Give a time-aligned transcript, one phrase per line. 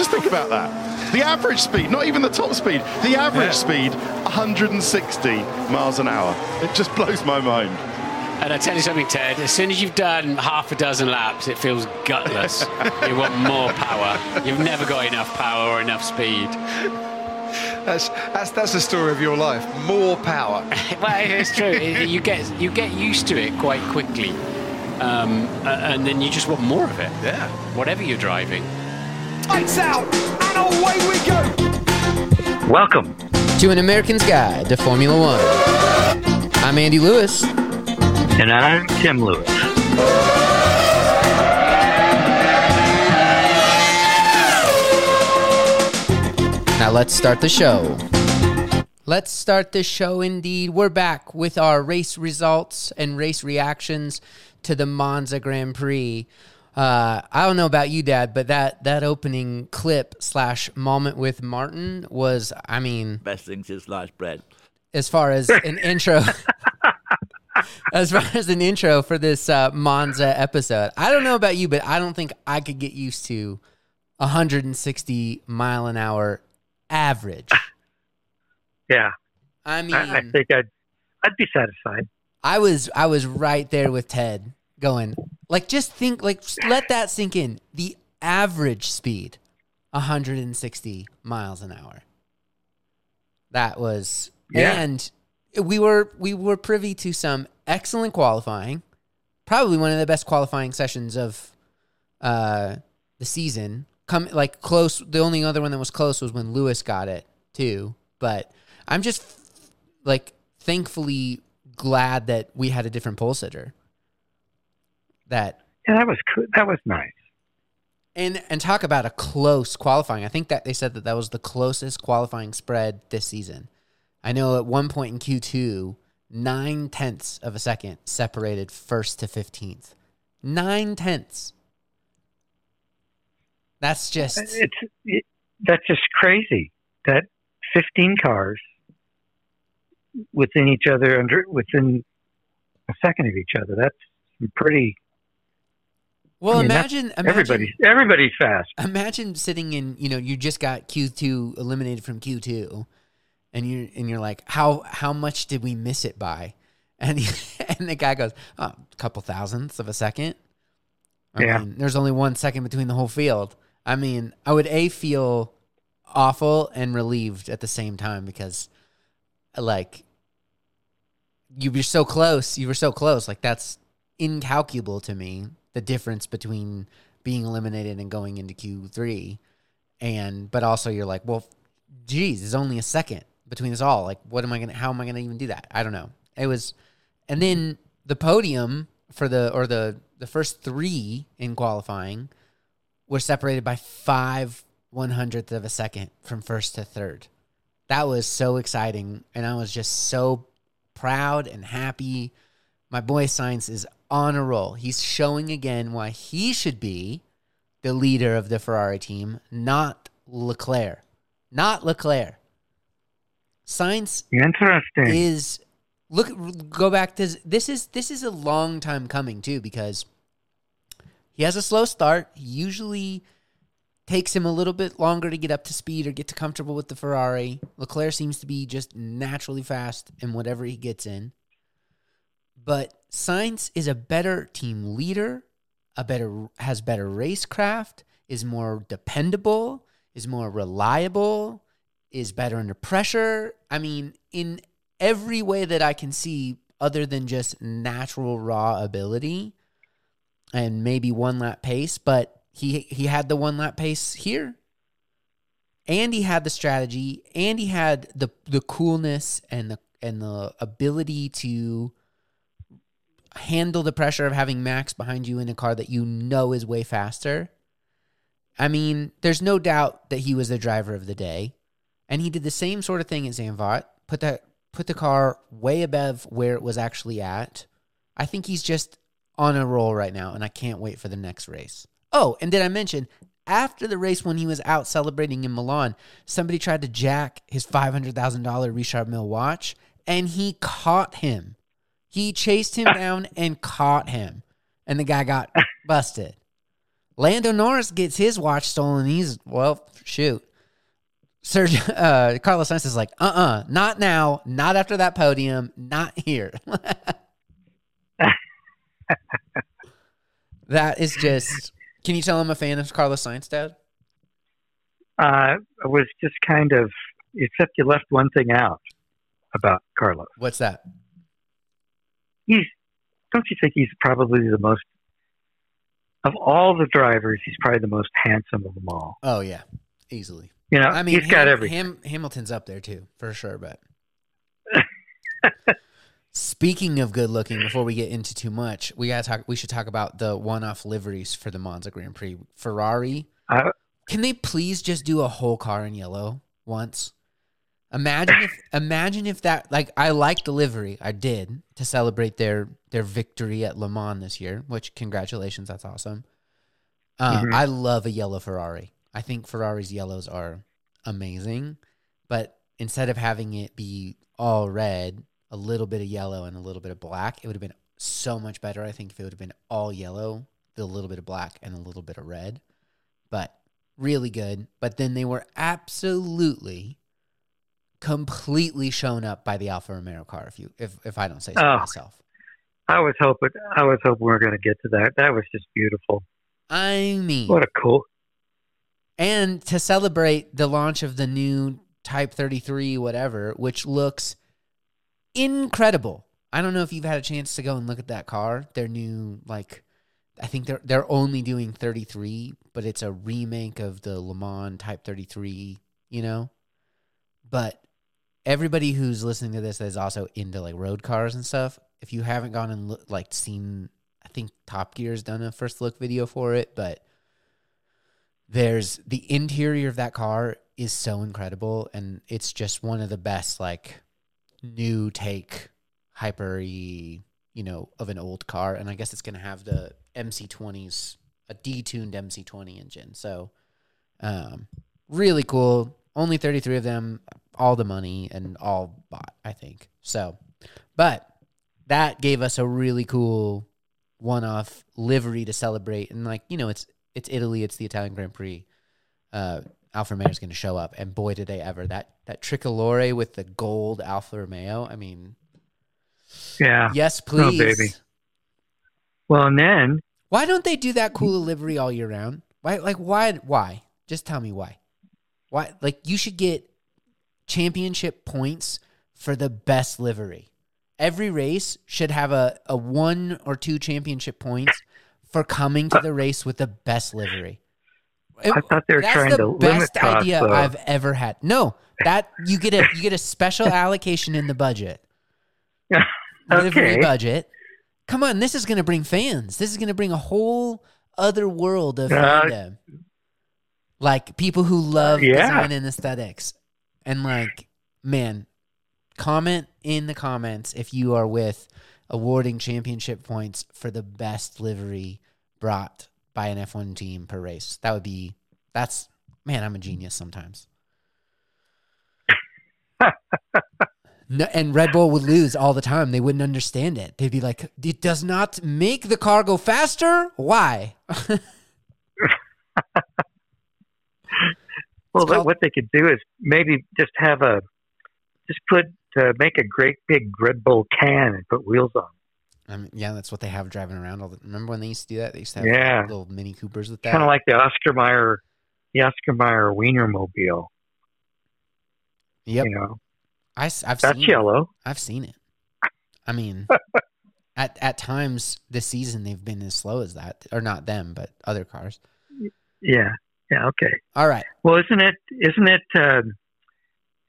[0.00, 1.12] Just think about that.
[1.12, 3.90] The average speed, not even the top speed, the average Yeah.
[3.90, 3.94] speed,
[4.24, 6.34] 160 miles an hour.
[6.62, 7.68] It just blows my mind.
[8.42, 9.38] And I tell you something, Ted.
[9.38, 12.62] As soon as you've done half a dozen laps, it feels gutless.
[13.06, 14.18] you want more power.
[14.42, 16.48] You've never got enough power or enough speed.
[17.84, 19.66] That's, that's, that's the story of your life.
[19.84, 20.64] More power.
[21.02, 21.72] well, it's true.
[21.72, 24.30] You get you get used to it quite quickly,
[25.00, 27.12] um, and then you just want more of it.
[27.22, 27.48] Yeah.
[27.76, 28.64] Whatever you're driving.
[29.50, 32.72] Lights out, and away we go.
[32.72, 33.16] Welcome.
[33.58, 35.40] to an American's Guide to Formula One.
[36.64, 37.42] I'm Andy Lewis.
[38.38, 39.48] And I'm Tim Lewis.
[46.78, 47.98] Now let's start the show.
[49.04, 50.70] Let's start the show indeed.
[50.70, 54.20] We're back with our race results and race reactions
[54.62, 56.28] to the Monza Grand Prix.
[56.76, 61.42] Uh, I don't know about you, Dad, but that that opening clip slash moment with
[61.42, 64.42] Martin was, I mean, Best thing since sliced bread.
[64.94, 66.22] as far as an intro
[67.92, 71.68] as far as an intro for this uh, monza episode i don't know about you
[71.68, 73.60] but i don't think i could get used to
[74.16, 76.40] 160 mile an hour
[76.88, 77.50] average
[78.88, 79.10] Yeah,
[79.64, 80.68] i mean I, I think I'd
[81.22, 82.08] I'd be satisfied.
[82.42, 85.14] I was I was right there with Ted going
[85.50, 87.58] like just think like just let that sink in.
[87.74, 89.36] The average speed
[89.90, 92.02] 160 miles an hour.
[93.50, 94.80] That was Yeah.
[94.80, 95.10] and
[95.62, 98.82] we were we were privy to some excellent qualifying.
[99.46, 101.50] Probably one of the best qualifying sessions of
[102.20, 102.76] uh
[103.18, 103.86] the season.
[104.06, 107.26] Come like close the only other one that was close was when Lewis got it
[107.52, 107.94] too.
[108.18, 108.50] But
[108.86, 109.22] I'm just
[110.04, 111.40] like thankfully
[111.76, 113.72] glad that we had a different pole sitter.
[115.30, 116.44] That Yeah, that was cool.
[116.54, 117.10] that was nice.
[118.14, 120.24] and and talk about a close qualifying.
[120.24, 123.68] I think that they said that that was the closest qualifying spread this season.
[124.22, 125.96] I know at one point in Q two,
[126.28, 129.94] nine tenths of a second separated first to fifteenth.
[130.42, 131.52] Nine tenths.
[133.80, 134.74] That's just It's
[135.06, 135.24] it,
[135.60, 136.72] that's just crazy.
[137.06, 137.24] That
[137.74, 138.60] 15 cars
[140.32, 142.04] within each other under within
[142.88, 143.74] a second of each other.
[143.76, 144.96] That's pretty.
[146.40, 146.56] Well.
[146.58, 148.68] I mean, imagine, imagine Everybody's everybody's fast.
[148.82, 152.86] imagine sitting in you know you just got q2 eliminated from q2
[153.52, 156.54] and you're and you're like how how much did we miss it by
[156.98, 157.18] and
[157.78, 160.34] and the guy goes oh, a couple thousandths of a second
[161.34, 161.58] I Yeah.
[161.58, 165.52] mean, there's only one second between the whole field i mean i would a feel
[166.14, 168.68] awful and relieved at the same time because
[169.56, 170.04] like
[171.58, 173.78] you were so close you were so close like that's
[174.18, 176.88] incalculable to me the difference between
[177.22, 179.38] being eliminated and going into Q3
[180.00, 181.44] and but also you're like well
[182.06, 184.04] geez there's only a second between us all.
[184.04, 185.66] Like what am I gonna how am I gonna even do that?
[185.70, 186.10] I don't know.
[186.36, 186.72] It was
[187.28, 187.76] and then
[188.06, 192.30] the podium for the or the the first three in qualifying
[193.08, 197.26] were separated by five one hundredth of a second from first to third.
[197.88, 200.46] That was so exciting and I was just so
[200.94, 202.32] proud and happy.
[202.88, 204.74] My boy Sainz is on a roll.
[204.74, 207.22] He's showing again why he should be
[207.82, 211.00] the leader of the Ferrari team, not Leclerc.
[211.50, 212.36] Not Leclerc.
[213.66, 215.06] Sainz Interesting.
[215.06, 215.60] is
[216.08, 216.28] look
[216.68, 220.04] go back to this is this is a long time coming too because
[221.32, 222.28] he has a slow start.
[222.34, 223.24] He usually
[224.06, 226.74] takes him a little bit longer to get up to speed or get to comfortable
[226.74, 227.60] with the Ferrari.
[227.76, 231.32] Leclerc seems to be just naturally fast in whatever he gets in.
[232.64, 235.44] But Sainz is a better team leader,
[235.96, 241.64] a better has better racecraft, is more dependable, is more reliable,
[242.10, 243.54] is better under pressure.
[243.70, 244.60] I mean, in
[244.98, 249.52] every way that I can see, other than just natural raw ability
[250.52, 254.56] and maybe one lap pace, but he he had the one lap pace here.
[255.86, 260.54] And he had the strategy, and he had the the coolness and the and the
[260.60, 261.92] ability to
[263.36, 266.66] handle the pressure of having Max behind you in a car that you know is
[266.66, 267.50] way faster.
[268.58, 271.54] I mean, there's no doubt that he was the driver of the day.
[272.08, 274.42] And he did the same sort of thing at Zandvoort, put that
[274.72, 277.66] put the car way above where it was actually at.
[278.16, 278.98] I think he's just
[279.38, 281.86] on a roll right now, and I can't wait for the next race.
[282.12, 283.08] Oh, and did I mention
[283.46, 285.96] after the race when he was out celebrating in Milan,
[286.26, 291.16] somebody tried to jack his five hundred thousand dollar Richard Mille watch, and he caught
[291.16, 291.56] him.
[292.10, 294.42] He chased him down and caught him,
[294.84, 295.50] and the guy got
[295.86, 296.34] busted.
[297.16, 299.06] Lando Norris gets his watch stolen.
[299.06, 300.44] He's well, shoot.
[301.44, 306.12] Sergio uh, Carlos Sainz is like, uh, uh not now, not after that podium, not
[306.18, 306.52] here.
[310.68, 311.72] that is just.
[312.04, 313.76] Can you tell I'm a fan of Carlos Sainz, Dad?
[315.18, 316.90] Uh, I was just kind of,
[317.36, 318.80] except you left one thing out
[319.54, 320.26] about Carlos.
[320.38, 320.80] What's that?
[322.50, 322.66] He's,
[323.32, 324.82] don't you think he's probably the most,
[326.24, 329.18] of all the drivers, he's probably the most handsome of them all.
[329.22, 329.62] Oh yeah,
[330.10, 330.50] easily.
[330.70, 331.76] You know, I mean, he's got Ham- everything.
[331.76, 333.56] Ham- Hamilton's up there too, for sure.
[333.56, 333.80] But
[336.32, 339.44] speaking of good looking, before we get into too much, we gotta talk.
[339.46, 342.36] We should talk about the one-off liveries for the Monza Grand Prix.
[342.56, 343.70] Ferrari, I,
[344.08, 347.12] can they please just do a whole car in yellow once?
[347.92, 350.96] Imagine if imagine if that like I liked the livery.
[351.00, 355.84] I did to celebrate their their victory at Le Mans this year, which congratulations, that's
[355.84, 356.24] awesome.
[357.18, 357.52] Uh, Mhm.
[357.54, 358.94] I love a yellow Ferrari.
[359.12, 360.64] I think Ferrari's yellows are
[361.04, 361.78] amazing,
[362.28, 366.60] but instead of having it be all red, a little bit of yellow and a
[366.60, 368.84] little bit of black, it would have been so much better.
[368.84, 370.46] I think if it would have been all yellow,
[370.76, 372.60] the little bit of black and a little bit of red,
[373.30, 373.52] but
[373.98, 374.68] really good.
[374.78, 376.98] But then they were absolutely
[378.00, 380.46] completely shown up by the Alfa Romeo car.
[380.48, 381.78] If you, if if I don't say so Oh.
[381.78, 382.20] myself,
[382.88, 385.12] I was hoping, I was hoping we are going to get to that.
[385.16, 386.24] That was just beautiful.
[386.68, 388.04] I mean, What a cool,
[389.18, 394.34] and to celebrate the launch of the new Type 33 whatever, which looks
[395.34, 396.26] incredible.
[396.52, 398.64] I don't know if you've had a chance to go and look at that car.
[398.74, 399.84] Their new like
[400.42, 404.78] I think they're they're only doing 33, but it's a remake of the Le Mans
[404.78, 406.50] Type 33, you know?
[407.48, 407.80] But
[408.46, 412.12] everybody who's listening to this that is also into like road cars and stuff, if
[412.12, 413.88] you haven't gone and look, like seen
[414.24, 417.04] I think Top Gear's done a first look video for it, but
[418.48, 423.18] there's the interior of that car is so incredible and it's just one of the
[423.18, 424.00] best like
[424.62, 425.68] new take
[426.12, 427.22] hyper you
[427.54, 431.16] know of an old car and i guess it's going to have the mc20s
[431.48, 433.50] a detuned mc20 engine so
[434.20, 434.66] um
[435.10, 435.96] really cool.
[436.16, 437.20] Only 33 of them
[437.60, 439.88] all the money and all bought i think.
[440.00, 440.38] So
[440.96, 441.26] but
[441.86, 443.68] that gave us a really cool
[444.18, 446.10] one-off livery to celebrate.
[446.10, 448.66] And like you know it's it's italy it's the italian grand prix.
[449.32, 449.60] Uh
[449.92, 451.86] alfa romeo is going to show up and boy did they ever.
[451.86, 455.36] That that tricolore with the gold alfa romeo i mean
[456.58, 456.90] yeah.
[456.94, 457.58] yes Oh, please.
[457.58, 457.92] Baby.
[459.28, 462.42] Well, and then why don't they do that cool livery all year round?
[462.62, 463.82] Why like why why?
[464.06, 464.78] Just tell me why.
[465.48, 466.69] Why like you should get
[467.50, 468.78] championship points
[469.14, 470.48] for the best livery
[470.98, 474.80] every race should have a, a one or two championship points
[475.30, 477.60] for coming to the race with the best livery
[478.44, 479.60] I thought they were trying the to limit
[479.92, 480.52] best idea though.
[480.52, 481.36] I've ever had.
[481.42, 485.04] No, that you get a you get a special allocation in the budget,
[486.50, 487.00] livery okay.
[487.00, 487.50] budget.
[488.08, 489.58] Come on, this is going to bring fans.
[489.58, 490.84] This is going to bring a whole
[491.16, 492.78] other world of Uh, fandom,
[494.00, 495.42] like people who love yeah.
[495.42, 496.54] design and aesthetics,
[497.04, 497.68] and like
[498.02, 498.46] man,
[499.16, 501.68] comment in the comments if you are with
[502.08, 505.20] awarding championship points for the best livery
[505.60, 507.78] brought by an F1 team per race.
[507.82, 508.34] That would be
[508.72, 509.08] that's
[509.44, 510.66] man, I'm a genius sometimes.
[514.28, 516.10] no, and Red Bull would lose all the time.
[516.12, 517.16] They wouldn't understand it.
[517.18, 520.30] They'd be like, "It does not make the car go faster.
[520.36, 520.96] Why?"
[525.12, 527.60] Well, called- what they could do is maybe just have a,
[528.46, 528.86] just put,
[529.16, 532.06] uh, make a great big Red Bull can and put wheels on.
[532.68, 534.22] I mean, yeah, that's what they have driving around.
[534.22, 535.32] All the, remember when they used to do that?
[535.32, 536.02] They used to have Yeah.
[536.02, 537.10] little Mini Coopers with that.
[537.10, 538.40] Kind of like the Oscar Mayer,
[538.94, 540.66] the Oscar Mayer Wienermobile.
[542.46, 543.00] yep, You know,
[543.56, 544.28] I, have that's seen it.
[544.28, 544.70] yellow.
[544.86, 545.34] I've seen it.
[546.26, 546.68] I mean,
[547.56, 551.30] at at times this season they've been as slow as that, or not them, but
[551.44, 551.98] other cars.
[552.80, 553.10] Yeah.
[553.50, 553.66] Yeah.
[553.68, 553.92] Okay.
[554.14, 555.16] All right, Well, isn't it?
[555.40, 555.82] Isn't it?
[555.94, 556.34] Um,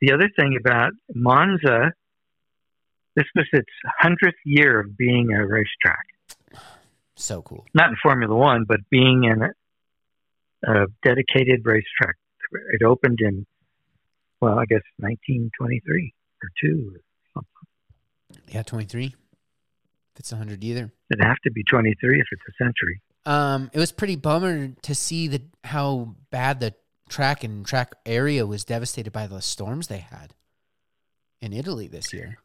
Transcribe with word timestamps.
the 0.02 0.12
other 0.14 0.30
thing 0.36 0.58
about 0.60 0.92
Monza, 1.14 1.94
this 3.16 3.26
was 3.36 3.48
its 3.54 3.70
hundredth 4.00 4.38
year 4.46 4.80
of 4.80 4.98
being 4.98 5.32
a 5.34 5.46
racetrack. 5.46 6.06
so 7.16 7.42
cool. 7.42 7.66
Not 7.74 7.90
in 7.90 7.96
Formula 8.02 8.36
One, 8.36 8.66
but 8.68 8.80
being 8.90 9.24
in 9.26 9.42
a, 9.44 10.72
a 10.84 10.86
dedicated 11.04 11.62
racetrack. 11.66 12.16
It 12.74 12.84
opened 12.84 13.20
in, 13.22 13.46
well, 14.42 14.60
I 14.60 14.66
guess 14.66 14.82
1923 14.98 16.14
or 16.44 16.50
two. 16.62 16.94
Or 16.96 17.02
something. 17.34 18.44
Yeah, 18.54 18.64
twenty 18.64 18.86
three. 18.86 19.16
If 20.14 20.20
it's 20.20 20.32
hundred 20.32 20.64
either. 20.64 20.92
It'd 21.10 21.24
have 21.24 21.38
to 21.46 21.52
be 21.52 21.64
23 21.64 22.20
if 22.20 22.28
it's 22.32 22.42
a 22.48 22.64
century. 22.64 23.02
Um, 23.26 23.70
it 23.74 23.80
was 23.80 23.92
pretty 23.92 24.16
bummer 24.16 24.70
to 24.82 24.96
see 24.96 25.28
the 25.28 25.42
how 25.64 26.16
bad 26.32 26.60
the 26.60 26.74
track 27.10 27.44
and 27.44 27.66
track 27.66 27.94
area 28.06 28.46
was 28.48 28.64
devastated 28.64 29.12
by 29.12 29.28
the 29.28 29.42
storms 29.42 29.88
they 29.88 30.00
had 30.00 30.34
in 31.40 31.54
Italy 31.54 31.88
this 31.88 32.14
year. 32.14 32.38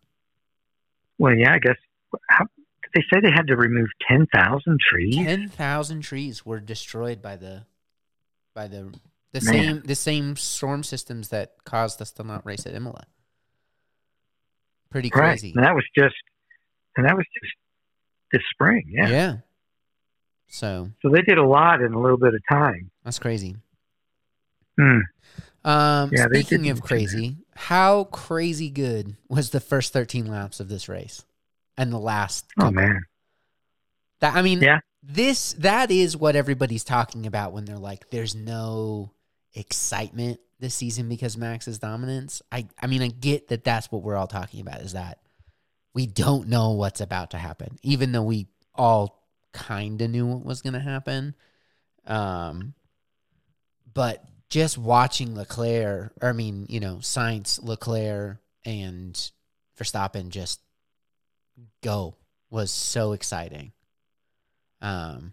Well, 1.19 1.35
yeah, 1.35 1.55
I 1.55 1.59
guess. 1.59 1.77
How, 2.29 2.47
they 2.95 3.01
say 3.13 3.21
they 3.21 3.31
had 3.31 3.47
to 3.49 3.57
remove 3.57 3.89
ten 4.07 4.27
thousand 4.35 4.79
trees. 4.81 5.17
Ten 5.17 5.49
thousand 5.49 6.03
trees 6.03 6.45
were 6.45 6.61
destroyed 6.61 7.23
by 7.23 7.37
the 7.37 7.65
by 8.55 8.69
the 8.69 8.93
the 9.33 9.41
Man. 9.41 9.55
same 9.55 9.83
the 9.83 9.95
same 9.95 10.37
storm 10.37 10.83
systems 10.83 11.29
that 11.29 11.55
caused 11.65 12.01
us 12.03 12.11
to 12.13 12.23
not 12.25 12.45
race 12.47 12.67
at 12.67 12.75
Imola. 12.75 13.05
Pretty 14.91 15.11
Right, 15.15 15.31
crazy. 15.31 15.53
and 15.57 15.65
that 15.65 15.75
was 15.75 15.85
just, 15.97 16.15
and 16.97 17.07
that 17.07 17.17
was 17.17 17.27
just 17.43 17.53
this 18.33 18.43
spring. 18.53 18.85
Yeah. 18.89 19.09
yeah. 19.09 19.37
So 20.49 20.91
So 21.03 21.11
they 21.11 21.23
did 21.23 21.39
a 21.39 21.47
lot 21.47 21.83
in 21.83 21.93
a 21.93 22.01
little 22.01 22.19
bit 22.19 22.35
of 22.35 22.41
time. 22.49 22.91
that's 23.05 23.19
crazy. 23.19 23.57
Hmm. 24.79 25.01
Um, 25.65 26.11
Yeah, 26.13 26.27
speaking 26.27 26.69
of 26.71 26.83
crazy, 26.83 27.37
how 27.55 28.05
crazy 28.05 28.71
good 28.71 29.17
was 29.29 29.51
the 29.51 29.61
first 29.61 29.93
13 29.93 30.27
laps 30.27 30.61
of 30.61 30.69
this 30.69 30.89
race 30.89 31.25
and 31.77 31.93
the 31.93 31.99
last? 31.99 32.47
Oh 32.59 32.65
couple? 32.65 32.75
man. 32.75 33.01
That 34.21 34.35
I 34.37 34.43
mean, 34.43 34.61
Yeah. 34.63 34.81
this 35.03 35.55
that 35.55 35.91
is 35.91 36.17
what 36.17 36.37
everybody's 36.37 36.85
talking 36.85 37.27
about 37.27 37.53
when 37.53 37.65
they're 37.65 37.79
like, 37.79 38.11
"There's 38.11 38.35
no 38.35 39.13
excitement 39.55 40.41
this 40.61 40.75
season 40.75 41.09
because 41.09 41.37
Max's 41.37 41.79
dominance." 41.79 42.43
I 42.53 42.69
I 42.81 42.87
mean, 42.87 43.03
I 43.03 43.09
get 43.09 43.49
that 43.49 43.65
that's 43.65 43.91
what 43.91 44.03
we're 44.03 44.17
all 44.17 44.27
talking 44.29 44.61
about 44.61 44.81
is 44.83 44.93
that 44.93 45.19
we 45.95 46.07
don't 46.07 46.49
know 46.49 46.73
what's 46.73 47.01
about 47.01 47.31
to 47.33 47.39
happen, 47.39 47.79
even 47.83 48.13
though 48.13 48.23
we 48.23 48.47
all 48.75 49.26
kind 49.57 50.01
of 50.03 50.11
knew 50.11 50.27
what 50.27 50.45
was 50.45 50.63
going 50.63 50.75
to 50.75 50.81
happen. 50.81 51.35
Um, 52.07 52.75
but 53.93 54.23
just 54.51 54.79
watching 54.79 55.35
Leclerc, 55.35 56.13
or 56.21 56.29
I 56.29 56.33
mean, 56.33 56.67
you 56.69 56.79
know, 56.79 56.97
Sainz, 56.97 57.63
Leclerc, 57.63 58.39
and 58.65 59.31
Verstappen 59.79 60.29
just 60.29 60.61
go 61.83 62.17
was 62.51 62.71
so 62.71 63.13
exciting. 63.13 63.73
Um, 64.81 65.33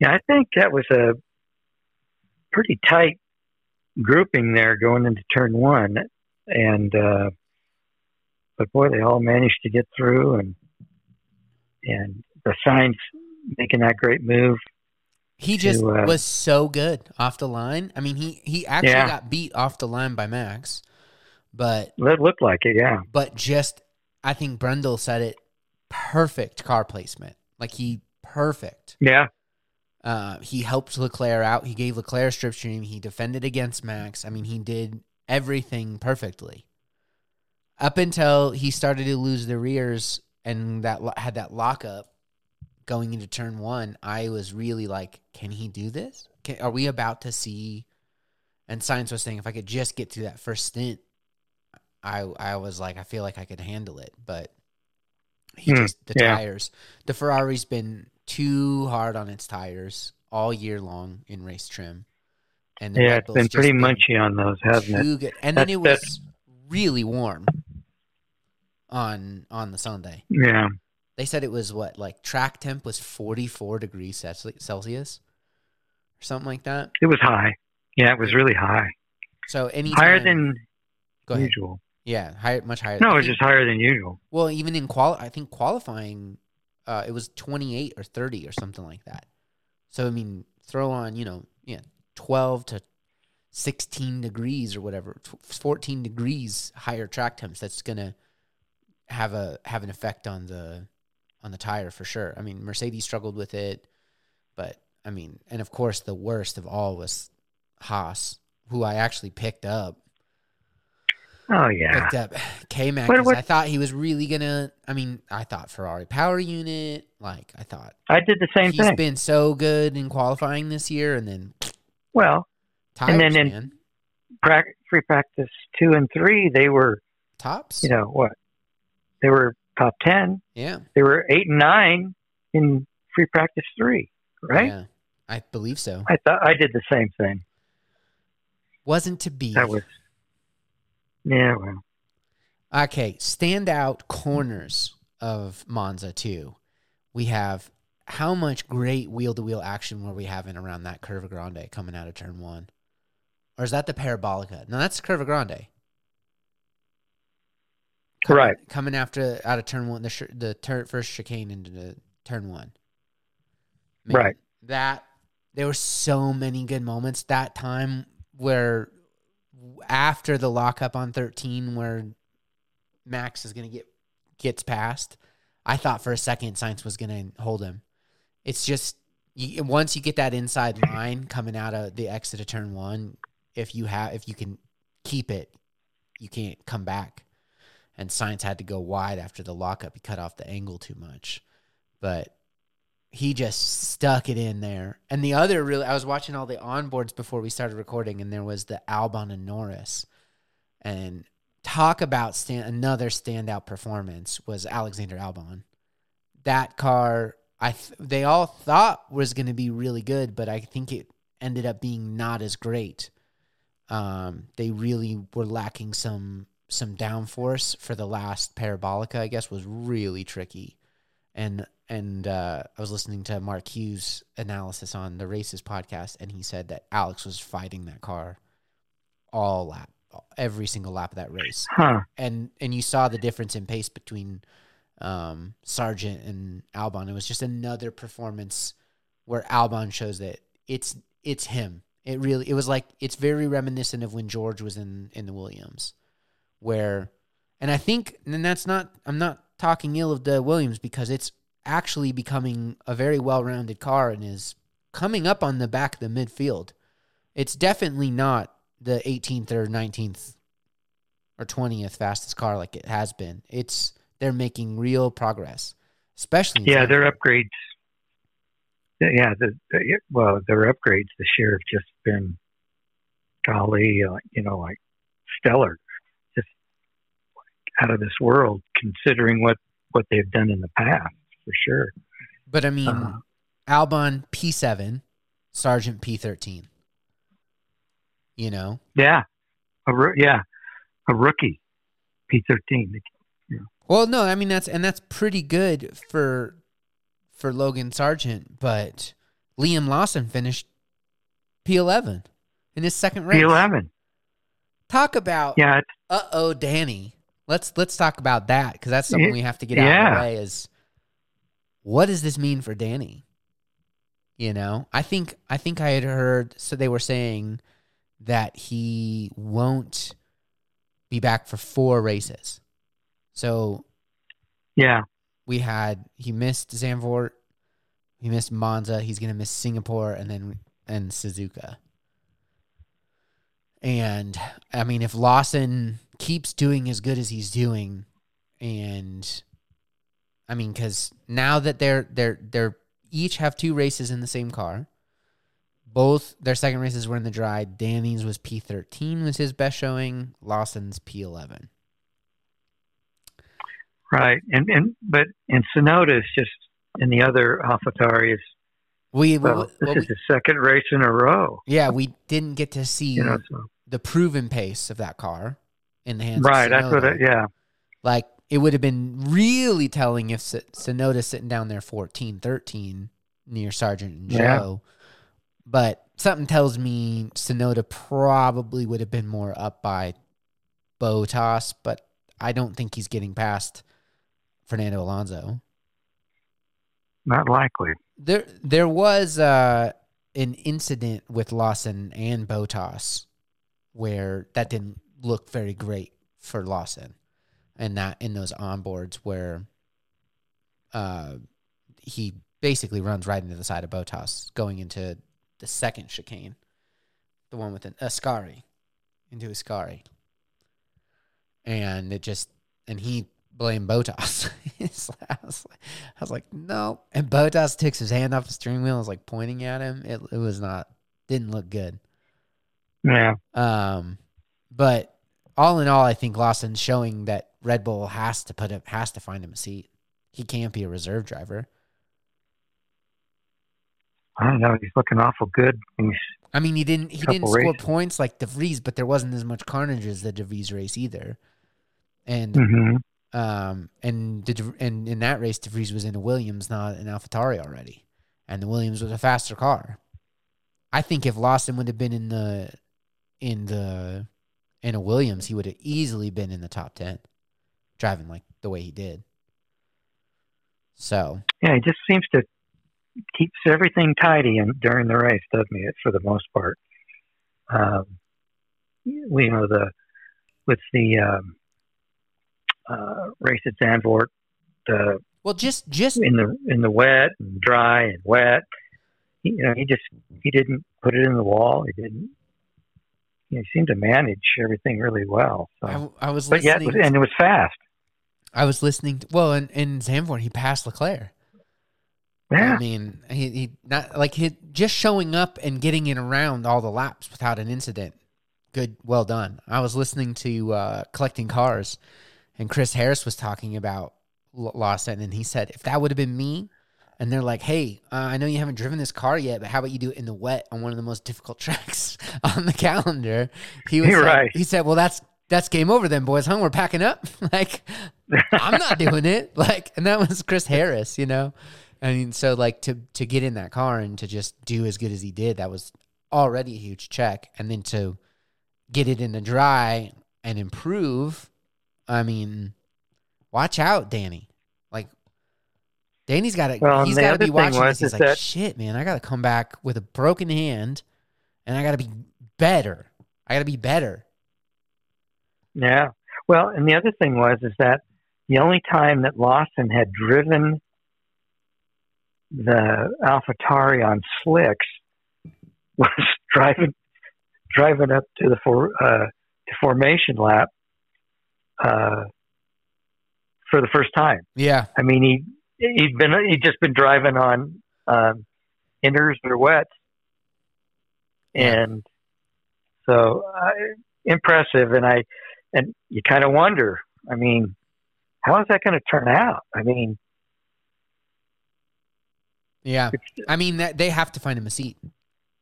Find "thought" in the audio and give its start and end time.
113.42-113.66, 115.44-115.70, 117.64-117.94, 136.24-136.46, 175.76-176.02, 208.46-209.12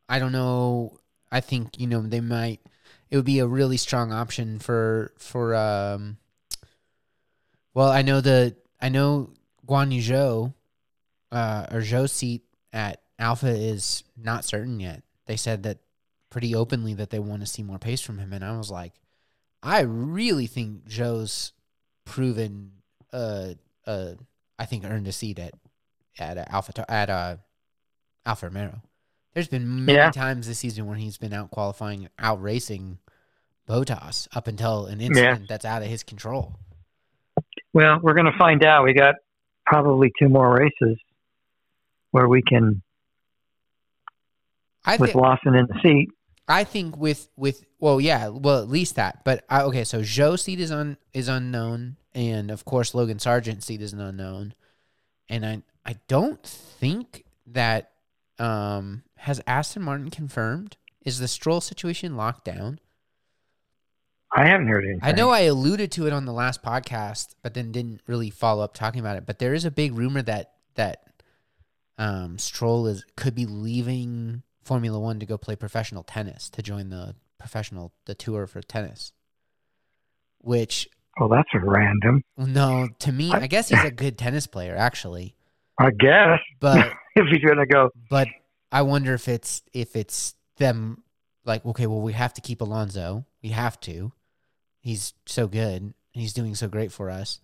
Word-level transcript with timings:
I 0.09 0.19
don't 0.19 0.33
know. 0.33 0.99
I 1.31 1.41
think 1.41 1.79
you 1.79 1.87
know 1.87 2.03
they 2.03 2.21
might. 2.21 2.61
It 3.11 3.17
would 3.17 3.25
be 3.25 3.39
a 3.39 3.47
really 3.47 3.77
strong 3.77 4.13
option 4.13 4.59
for 4.59 5.13
for. 5.19 5.55
um 5.55 6.19
Well, 7.75 7.89
I 7.89 8.03
know 8.03 8.21
the 8.21 8.57
I 8.81 8.89
know 8.89 9.31
Guan 9.67 9.93
Yu 9.93 10.01
Zhou, 10.03 10.55
uh, 11.31 11.67
or 11.71 11.81
Zhou's 11.81 12.13
seat 12.13 12.43
at 12.73 13.01
Alfa 13.19 13.49
is 13.49 14.05
not 14.17 14.45
certain 14.45 14.81
yet. 14.81 15.03
They 15.27 15.37
said 15.37 15.63
that 15.65 15.79
pretty 16.31 16.55
openly 16.55 16.95
that 16.95 17.11
they 17.11 17.19
want 17.19 17.43
to 17.43 17.47
see 17.47 17.63
more 17.63 17.79
pace 17.79 18.01
from 18.01 18.19
him, 18.19 18.33
and 18.33 18.45
I 18.45 18.57
was 18.57 18.71
like, 18.71 18.93
I 19.63 19.81
really 19.83 20.47
think 20.47 20.89
Zhou's 20.89 21.53
proven. 22.05 22.73
Uh, 23.13 23.55
uh, 23.87 24.13
I 24.59 24.65
think 24.67 24.85
earned 24.85 25.07
a 25.09 25.13
seat 25.13 25.39
at 25.39 25.55
at 26.19 26.39
uh, 26.39 26.45
Alfa 26.49 26.91
at 26.91 27.11
uh 27.11 27.37
Alfa 28.27 28.47
Romeo. 28.47 28.81
There's 29.35 29.49
been 29.49 29.85
many 29.87 29.97
Yeah. 29.99 30.11
times 30.11 30.47
this 30.47 30.59
season 30.59 30.87
when 30.87 30.99
he's 30.99 31.17
been 31.19 31.33
out 31.33 31.51
qualifying, 31.51 32.09
out 32.19 32.43
racing 32.43 32.99
Bottas 33.69 34.29
up 34.37 34.47
until 34.47 34.87
an 34.87 35.01
incident 35.01 35.49
that's 35.49 35.65
out 35.65 35.83
of 35.83 35.89
his 35.89 36.03
control. 36.03 36.57
well, 37.73 37.99
we're 38.03 38.15
going 38.15 38.31
to 38.31 38.37
find 38.39 38.65
out. 38.65 38.85
We 38.85 38.93
got 38.93 39.15
probably 39.67 40.13
two 40.19 40.29
more 40.29 40.53
races 40.55 40.99
where 42.11 42.29
we 42.29 42.43
can, 42.43 42.83
I 44.85 44.97
with 44.97 45.11
think 45.11 45.23
Lawson 45.23 45.55
in 45.55 45.67
the 45.67 45.81
seat. 45.83 46.11
I 46.49 46.65
think 46.65 46.97
with 46.97 47.29
with 47.37 47.65
well 47.79 48.01
yeah 48.01 48.29
well 48.29 48.61
at 48.61 48.69
least 48.69 48.97
that 48.97 49.25
but 49.25 49.45
I, 49.49 49.63
okay 49.63 49.85
so 49.85 50.01
Zhou's 50.01 50.43
seat 50.43 50.61
is 50.61 50.71
on 50.71 50.97
is 51.15 51.29
unknown 51.29 51.97
and 52.15 52.51
of 52.51 52.65
course 52.65 52.95
Logan 52.95 53.19
Sargent's 53.19 53.67
seat 53.67 53.81
is 53.81 53.93
an 53.93 54.01
unknown 54.01 54.55
and 55.29 55.47
I 55.47 55.63
I 55.87 55.97
don't 56.09 56.43
think 56.43 57.25
that 57.47 57.93
um 58.39 59.03
has 59.19 59.41
Aston 59.47 59.83
Martin 59.83 60.11
confirmed 60.11 60.77
is 61.05 61.21
the 61.21 61.29
Stroll 61.29 61.61
situation 61.61 62.17
locked 62.17 62.45
down 62.45 62.81
I 64.35 64.47
haven't 64.47 64.69
heard 64.69 64.85
anything. 64.85 65.01
I 65.03 65.13
know 65.13 65.31
I 65.31 65.41
alluded 65.41 65.93
to 65.93 66.07
it 66.07 66.13
on 66.13 66.25
the 66.25 66.33
last 66.33 66.63
podcast, 66.63 67.35
but 67.43 67.53
then 67.55 67.71
didn't 67.71 68.01
really 68.07 68.31
follow 68.31 68.65
up 68.65 68.73
talking 68.75 69.01
about 69.01 69.17
it. 69.17 69.27
But 69.27 69.39
there 69.39 69.53
is 69.53 69.65
a 69.65 69.71
big 69.71 69.95
rumor 69.95 70.23
that 70.23 70.53
that 70.75 71.03
um, 71.99 72.39
Stroll 72.39 72.87
is 72.87 73.05
could 73.17 73.35
be 73.35 73.45
leaving 73.45 74.43
Formula 74.65 74.99
One 74.99 75.21
to 75.21 75.27
go 75.27 75.37
play 75.37 75.55
professional 75.55 76.03
tennis 76.03 76.49
to 76.51 76.63
join 76.63 76.89
the 76.89 77.15
professional 77.39 77.93
the 78.07 78.15
tour 78.15 78.47
for 78.47 78.63
tennis. 78.63 79.13
Which 80.39 80.89
Oh, 81.21 81.29
that's 81.29 81.51
a 81.55 81.61
random. 81.61 82.23
no, 82.39 82.89
to 83.01 83.13
me, 83.13 83.31
I 83.33 83.47
guess 83.47 83.69
he's 83.69 83.85
a 83.85 83.91
good 83.91 84.17
tennis 84.17 84.47
player 84.47 84.75
actually, 84.75 85.35
I 85.79 85.91
guess 85.91 86.39
but 86.59 86.91
if 87.17 87.27
he's 87.29 87.45
going 87.45 87.59
to 87.59 87.67
go, 87.67 87.91
but 88.09 88.29
I 88.73 88.81
wonder 88.81 89.13
if 89.13 89.29
it's 89.29 89.63
if 89.75 89.95
it's 89.95 90.35
them 90.57 91.03
like 91.45 91.67
okay, 91.67 91.87
well 91.87 92.01
we 92.01 92.15
have 92.15 92.33
to 92.35 92.41
keep 92.41 92.63
Alonso, 92.63 93.27
we 93.43 93.51
have 93.51 93.79
to. 93.81 94.13
He's 94.83 95.15
so 95.27 95.47
good, 95.47 95.81
and 95.81 95.95
he's 96.13 96.33
doing 96.33 96.55
so 96.55 96.69
great 96.69 96.93
for 96.93 97.09
us. 97.09 97.41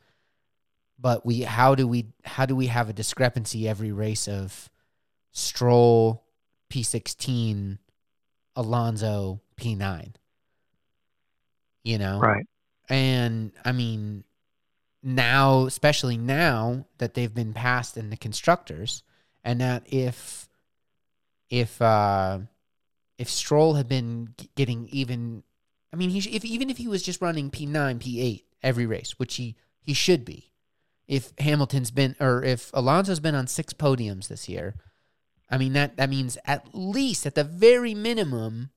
But 0.99 1.25
we 1.25 1.43
how 1.43 1.75
do 1.75 1.87
we 1.87 2.07
how 2.25 2.45
do 2.45 2.57
we 2.57 2.67
have 2.67 2.89
a 2.89 2.93
discrepancy 2.93 3.69
every 3.69 3.93
race 3.93 4.27
of 4.27 4.69
Stroll 5.31 6.25
P16, 6.71 7.79
Alonso 8.57 9.41
P9? 9.57 10.15
You 11.85 11.99
know, 11.99 12.19
right. 12.19 12.45
and 12.91 13.53
I 13.65 13.71
mean, 13.71 14.25
now, 15.03 15.67
especially 15.67 16.17
now 16.17 16.87
that 16.99 17.15
they've 17.15 17.33
been 17.33 17.55
passed 17.55 17.97
in 17.97 18.11
the 18.11 18.17
constructors, 18.17 19.05
and 19.45 19.61
that 19.61 19.85
if 19.87 20.49
if 21.49 21.81
uh 21.81 22.41
if 23.17 23.29
Stroll 23.29 23.75
had 23.75 23.89
been 23.89 24.35
getting 24.55 24.89
even, 24.91 25.43
I 25.93 25.97
mean, 25.97 26.11
he 26.11 26.21
sh- 26.21 26.29
if 26.33 26.45
even 26.45 26.71
if 26.71 26.77
he 26.79 26.89
was 26.89 27.03
just 27.03 27.21
running 27.23 27.51
P 27.51 27.67
nine, 27.67 27.99
P 27.99 28.21
eight 28.21 28.45
every 28.63 28.87
race, 28.87 29.19
which 29.19 29.37
he 29.37 29.57
he 29.81 29.95
should 29.95 30.25
be, 30.25 30.53
if 31.07 31.33
Hamilton's 31.39 31.91
been 31.91 32.15
or 32.21 32.45
if 32.45 32.71
Alonso's 32.75 33.21
been 33.21 33.35
on 33.35 33.47
six 33.47 33.73
podiums 33.73 34.29
this 34.29 34.49
year, 34.49 34.75
I 35.51 35.57
mean 35.59 35.73
that 35.75 35.97
that 35.97 36.11
means 36.11 36.37
at 36.45 36.67
least 36.75 37.27
at 37.27 37.35
the 37.35 37.45
very 37.45 37.95
minimum, 37.95 38.71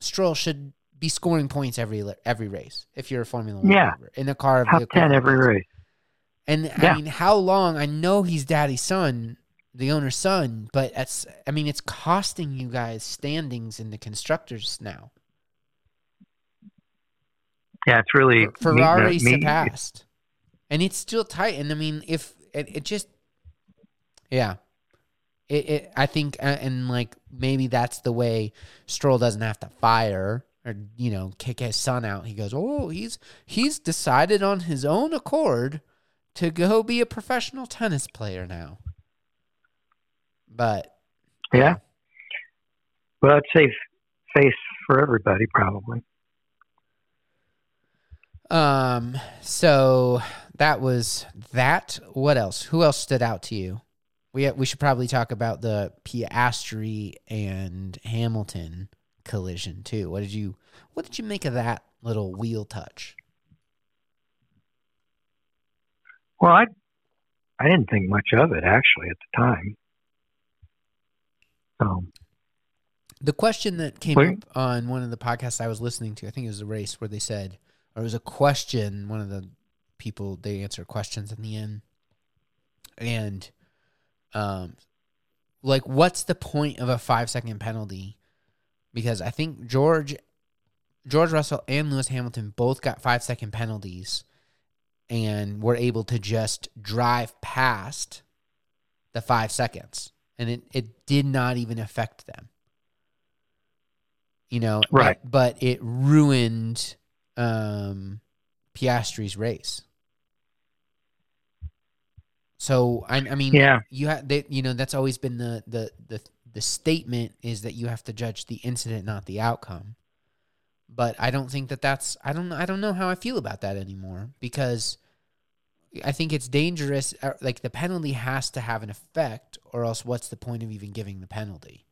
Stroll 0.00 0.34
should 0.34 0.72
be 0.98 1.08
scoring 1.08 1.48
points 1.48 1.78
every 1.78 2.04
every 2.24 2.48
race 2.48 2.86
if 2.94 3.10
you're 3.10 3.22
a 3.22 3.26
Formula 3.26 3.60
One 3.60 3.70
Yeah. 3.70 3.90
driver 3.90 4.10
in 4.16 4.28
a 4.28 4.34
car 4.34 4.62
of 4.62 4.68
Top 4.68 4.80
the 4.80 4.86
10 4.86 5.12
every 5.12 5.36
race. 5.36 5.64
And 6.48 6.64
Yeah. 6.64 6.92
I 6.92 6.94
mean, 6.96 7.06
how 7.06 7.36
long? 7.36 7.76
I 7.76 7.86
know 7.86 8.24
he's 8.24 8.44
daddy's 8.44 8.80
son, 8.80 9.36
the 9.74 9.92
owner's 9.92 10.16
son, 10.16 10.68
but 10.72 10.90
it's 10.96 11.24
I 11.46 11.52
mean, 11.52 11.68
it's 11.68 11.80
costing 11.80 12.52
you 12.52 12.68
guys 12.68 13.04
standings 13.04 13.78
in 13.78 13.90
the 13.90 13.98
constructors 13.98 14.78
now. 14.80 15.12
Yeah, 17.88 17.98
it's 18.00 18.14
really 18.14 18.46
Fer- 18.60 18.72
meeting 18.72 18.86
the- 18.86 18.92
Ferrari 18.96 19.18
meet- 19.18 19.42
surpassed, 19.42 20.04
and 20.70 20.82
it's 20.82 20.96
still 20.96 21.24
tight. 21.24 21.54
And 21.54 21.70
I 21.72 21.74
mean, 21.74 22.02
if 22.06 22.34
it, 22.52 22.76
it 22.76 22.84
just, 22.84 23.08
yeah, 24.30 24.56
it, 25.48 25.68
it 25.68 25.92
I 25.96 26.06
think, 26.06 26.36
uh, 26.40 26.46
and 26.60 26.88
like 26.88 27.16
maybe 27.30 27.66
that's 27.66 28.00
the 28.00 28.12
way 28.12 28.52
Stroll 28.86 29.18
doesn't 29.18 29.40
have 29.42 29.58
to 29.60 29.68
fire 29.80 30.44
or 30.64 30.74
you 30.96 31.10
know 31.10 31.32
kick 31.38 31.60
his 31.60 31.76
son 31.76 32.04
out. 32.04 32.26
He 32.26 32.34
goes, 32.34 32.52
oh, 32.54 32.88
he's 32.88 33.18
he's 33.46 33.78
decided 33.78 34.42
on 34.42 34.60
his 34.60 34.84
own 34.84 35.14
accord 35.14 35.80
to 36.34 36.50
go 36.50 36.82
be 36.82 37.00
a 37.00 37.06
professional 37.06 37.66
tennis 37.66 38.06
player 38.06 38.46
now. 38.46 38.78
But 40.48 40.94
Yeah. 41.52 41.76
Well, 43.22 43.38
it's 43.38 43.48
safe 43.56 43.74
face 44.36 44.54
for 44.86 45.00
everybody, 45.02 45.46
probably. 45.52 46.02
Um. 48.50 49.18
So 49.42 50.20
that 50.56 50.80
was 50.80 51.26
that. 51.52 51.98
What 52.12 52.36
else? 52.36 52.62
Who 52.62 52.82
else 52.82 52.96
stood 52.96 53.22
out 53.22 53.42
to 53.44 53.54
you? 53.54 53.80
We 54.32 54.50
we 54.52 54.66
should 54.66 54.80
probably 54.80 55.06
talk 55.06 55.32
about 55.32 55.60
the 55.62 55.92
Piastri 56.04 57.14
and 57.28 57.98
Hamilton 58.04 58.88
collision 59.24 59.82
too. 59.82 60.10
What 60.10 60.20
did 60.20 60.32
you 60.32 60.56
What 60.94 61.04
did 61.04 61.18
you 61.18 61.24
make 61.24 61.44
of 61.44 61.54
that 61.54 61.82
little 62.02 62.32
wheel 62.34 62.64
touch? 62.64 63.16
Well, 66.40 66.52
I 66.52 66.66
I 67.58 67.64
didn't 67.64 67.90
think 67.90 68.08
much 68.08 68.28
of 68.32 68.52
it 68.52 68.64
actually 68.64 69.08
at 69.10 69.16
the 69.18 69.36
time. 69.36 69.76
So 71.80 72.04
The 73.20 73.32
question 73.32 73.76
that 73.78 74.00
came 74.00 74.16
Wait. 74.16 74.44
up 74.44 74.56
on 74.56 74.88
one 74.88 75.02
of 75.02 75.10
the 75.10 75.16
podcasts 75.16 75.60
I 75.60 75.68
was 75.68 75.80
listening 75.80 76.14
to, 76.16 76.26
I 76.26 76.30
think 76.30 76.44
it 76.44 76.50
was 76.50 76.60
a 76.60 76.66
race 76.66 77.00
where 77.00 77.08
they 77.08 77.18
said, 77.18 77.58
or 77.98 78.02
it 78.02 78.04
was 78.04 78.14
a 78.14 78.20
question. 78.20 79.08
One 79.08 79.20
of 79.20 79.28
the 79.28 79.48
people 79.98 80.38
they 80.40 80.62
answer 80.62 80.84
questions 80.84 81.32
in 81.32 81.42
the 81.42 81.56
end, 81.56 81.82
and 82.96 83.50
um, 84.34 84.76
like, 85.64 85.88
what's 85.88 86.22
the 86.22 86.36
point 86.36 86.78
of 86.78 86.88
a 86.88 86.96
five 86.96 87.28
second 87.28 87.58
penalty? 87.58 88.16
Because 88.94 89.20
I 89.20 89.30
think 89.30 89.66
George, 89.66 90.14
George 91.08 91.32
Russell 91.32 91.64
and 91.66 91.90
Lewis 91.90 92.06
Hamilton 92.06 92.54
both 92.54 92.80
got 92.80 93.02
five 93.02 93.24
second 93.24 93.52
penalties, 93.52 94.22
and 95.10 95.60
were 95.60 95.74
able 95.74 96.04
to 96.04 96.20
just 96.20 96.68
drive 96.80 97.38
past 97.40 98.22
the 99.12 99.20
five 99.20 99.50
seconds, 99.50 100.12
and 100.38 100.48
it 100.48 100.62
it 100.72 101.04
did 101.04 101.26
not 101.26 101.56
even 101.56 101.80
affect 101.80 102.28
them 102.28 102.48
you 104.50 104.60
know 104.60 104.80
Right. 104.90 105.18
but, 105.22 105.30
but 105.56 105.62
it 105.62 105.78
ruined 105.82 106.96
um 107.38 108.20
piastri's 108.74 109.36
race 109.38 109.82
So 112.58 113.04
I, 113.08 113.18
I 113.18 113.34
mean, 113.34 113.54
Yeah. 113.54 113.80
you 113.90 114.08
have, 114.08 114.28
they, 114.28 114.44
you 114.48 114.62
know, 114.62 114.72
that's 114.72 114.94
always 114.94 115.18
been 115.18 115.38
the, 115.38 115.62
the 115.66 115.90
the 116.08 116.20
the 116.52 116.60
statement 116.60 117.32
is 117.42 117.62
that 117.62 117.74
you 117.74 117.86
have 117.86 118.02
to 118.04 118.12
judge 118.12 118.46
the 118.46 118.56
incident, 118.56 119.04
not 119.04 119.26
the 119.26 119.40
outcome. 119.40 119.94
But 120.88 121.16
I 121.18 121.30
don't 121.30 121.50
think 121.50 121.68
that 121.70 121.82
that's 121.82 122.16
I 122.24 122.32
don't 122.32 122.52
I 122.52 122.66
don't 122.66 122.80
know 122.80 122.92
how 122.94 123.08
I 123.08 123.14
feel 123.14 123.38
about 123.38 123.60
that 123.62 123.76
anymore 123.76 124.30
because 124.40 124.98
I 126.04 126.12
think 126.12 126.32
it's 126.32 126.48
dangerous. 126.48 127.14
uh, 127.22 127.34
Like 127.42 127.60
the 127.60 127.70
penalty 127.70 128.12
has 128.12 128.50
to 128.52 128.60
have 128.60 128.82
an 128.82 128.90
effect, 128.90 129.58
or 129.64 129.84
else 129.84 130.04
what's 130.04 130.28
the 130.28 130.36
point 130.36 130.62
of 130.62 130.70
even 130.70 130.92
giving 130.92 131.20
the 131.20 131.26
penalty? 131.26 131.86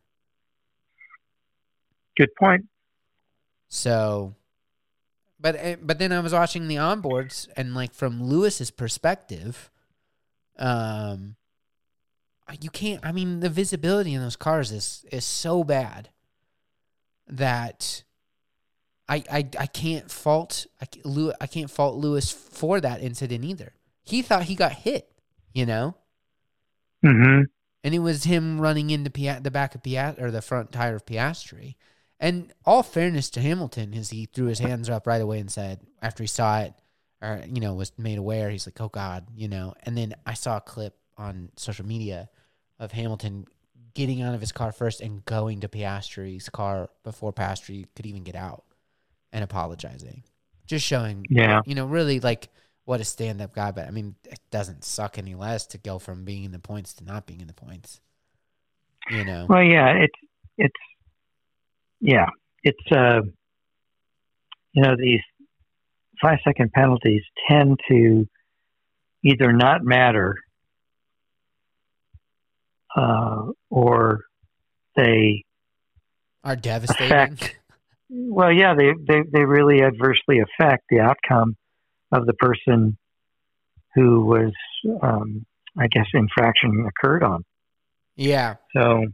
Good 2.17 2.35
point. 2.39 2.67
So, 3.69 4.35
but 5.47 5.55
eh, 5.61 5.77
but 5.81 6.01
then 6.01 6.11
I 6.11 6.19
was 6.19 6.33
watching 6.33 6.67
the 6.67 6.75
onboards, 6.75 7.47
and 7.57 7.73
like 7.73 7.95
from 7.95 8.21
Lewis's 8.21 8.73
perspective, 8.73 9.71
um, 10.59 11.37
you 12.61 12.69
can't. 12.69 13.07
I 13.07 13.13
mean, 13.13 13.39
the 13.39 13.49
visibility 13.49 14.13
in 14.13 14.21
those 14.23 14.35
cars 14.35 14.73
is 14.73 15.05
is 15.13 15.25
so 15.25 15.63
bad 15.63 16.09
that 17.29 18.03
I 19.09 19.23
I 19.31 19.49
I 19.57 19.67
can't 19.67 20.11
fault 20.11 20.67
I 20.81 20.87
ca- 20.87 21.03
Lew- 21.05 21.33
I 21.41 21.47
can't 21.47 21.71
fault 21.71 21.95
Lewis 21.95 22.33
for 22.33 22.81
that 22.81 23.01
incident 23.01 23.45
either. 23.45 23.75
He 24.03 24.23
thought 24.23 24.45
he 24.45 24.57
got 24.57 24.73
hit, 24.73 25.13
you 25.55 25.65
know, 25.65 25.95
Mm-hmm. 27.05 27.43
and 27.85 27.95
it 27.95 28.01
was 28.01 28.25
him 28.25 28.61
running 28.61 28.91
into 28.91 29.11
Pia- 29.11 29.39
the 29.41 29.53
back 29.53 29.77
of 29.77 29.83
Piastri 29.85 30.21
or 30.23 30.33
the 30.33 30.43
front 30.43 30.73
tire 30.73 30.97
of 30.97 31.07
Piastri. 31.07 31.77
And 32.19 32.53
all 32.65 32.83
fairness 32.83 33.29
to 33.31 33.41
Hamilton 33.41 33.93
is 33.93 34.11
he 34.11 34.27
threw 34.27 34.47
his 34.47 34.59
hands 34.59 34.89
up 34.89 35.07
right 35.07 35.21
away 35.21 35.39
and 35.39 35.51
said 35.51 35.81
after 36.01 36.23
he 36.23 36.27
saw 36.27 36.61
it 36.61 36.75
or 37.23 37.43
you 37.47 37.61
know 37.61 37.75
was 37.75 37.93
made 37.99 38.19
aware 38.19 38.51
he's 38.51 38.67
like 38.67 38.81
oh 38.81 38.89
god 38.89 39.27
you 39.35 39.49
know? 39.49 39.75
And 39.85 39.97
then 39.97 40.15
I 40.25 40.35
saw 40.35 40.57
a 40.57 40.61
clip 40.61 40.97
on 41.19 41.51
social 41.57 41.87
media 41.87 42.29
of 42.79 42.93
Hamilton 42.93 43.47
getting 43.95 44.23
out 44.23 44.35
of 44.35 44.41
his 44.41 44.53
car 44.53 44.73
first 44.73 45.01
and 45.01 45.25
going 45.25 45.61
to 45.61 45.69
Piastri's 45.69 46.49
car 46.49 46.91
before 47.03 47.33
Piastri 47.33 47.87
could 47.95 48.07
even 48.07 48.23
get 48.25 48.37
out 48.37 48.65
and 49.33 49.43
apologizing. 49.45 50.23
Just 50.67 50.87
showing 50.87 51.25
Yeah. 51.29 51.61
you 51.67 51.75
know 51.75 51.87
really 51.87 52.21
like 52.21 52.49
what 52.87 53.01
a 53.01 53.05
stand-up 53.05 53.55
guy 53.55 53.73
but 53.73 53.87
I 53.87 53.91
mean 53.91 54.15
it 54.25 54.41
doesn't 54.51 54.85
suck 54.85 55.19
any 55.19 55.35
less 55.35 55.67
to 55.69 55.79
go 55.79 55.99
from 55.99 56.25
being 56.25 56.45
in 56.45 56.53
the 56.53 56.59
points 56.59 56.95
to 56.95 57.05
not 57.05 57.27
being 57.27 57.41
in 57.41 57.47
the 57.47 57.53
points 57.53 58.01
you 59.11 59.25
know? 59.25 59.47
Well, 59.49 59.63
yeah, 59.63 59.93
it's 59.93 60.19
it's 60.59 60.75
yeah, 62.01 62.27
it's 62.63 62.93
uh, 62.93 63.21
you 64.73 64.83
know, 64.83 64.97
these 64.97 65.21
five 66.21 66.39
second 66.45 66.73
penalties 66.73 67.23
tend 67.49 67.79
to 67.89 68.27
either 69.25 69.53
not 69.53 69.83
matter 69.83 70.37
uh, 72.97 73.47
or 73.71 74.21
they 74.97 75.45
are 76.45 76.57
devastating 76.57 77.13
affect. 77.13 77.57
Well, 78.09 78.53
yeah, 78.53 78.75
they, 78.75 78.93
they 79.07 79.23
they 79.33 79.45
really 79.45 79.83
adversely 79.83 80.39
affect 80.41 80.85
the 80.91 81.01
outcome 81.01 81.57
of 82.13 82.25
the 82.27 82.35
person 82.35 82.97
who 83.95 84.25
was, 84.25 84.53
um, 85.03 85.45
I 85.77 85.89
guess, 85.89 86.07
infraction 86.15 86.87
occurred 86.87 87.25
on. 87.25 87.45
yeah 88.15 88.57
So 88.77 89.07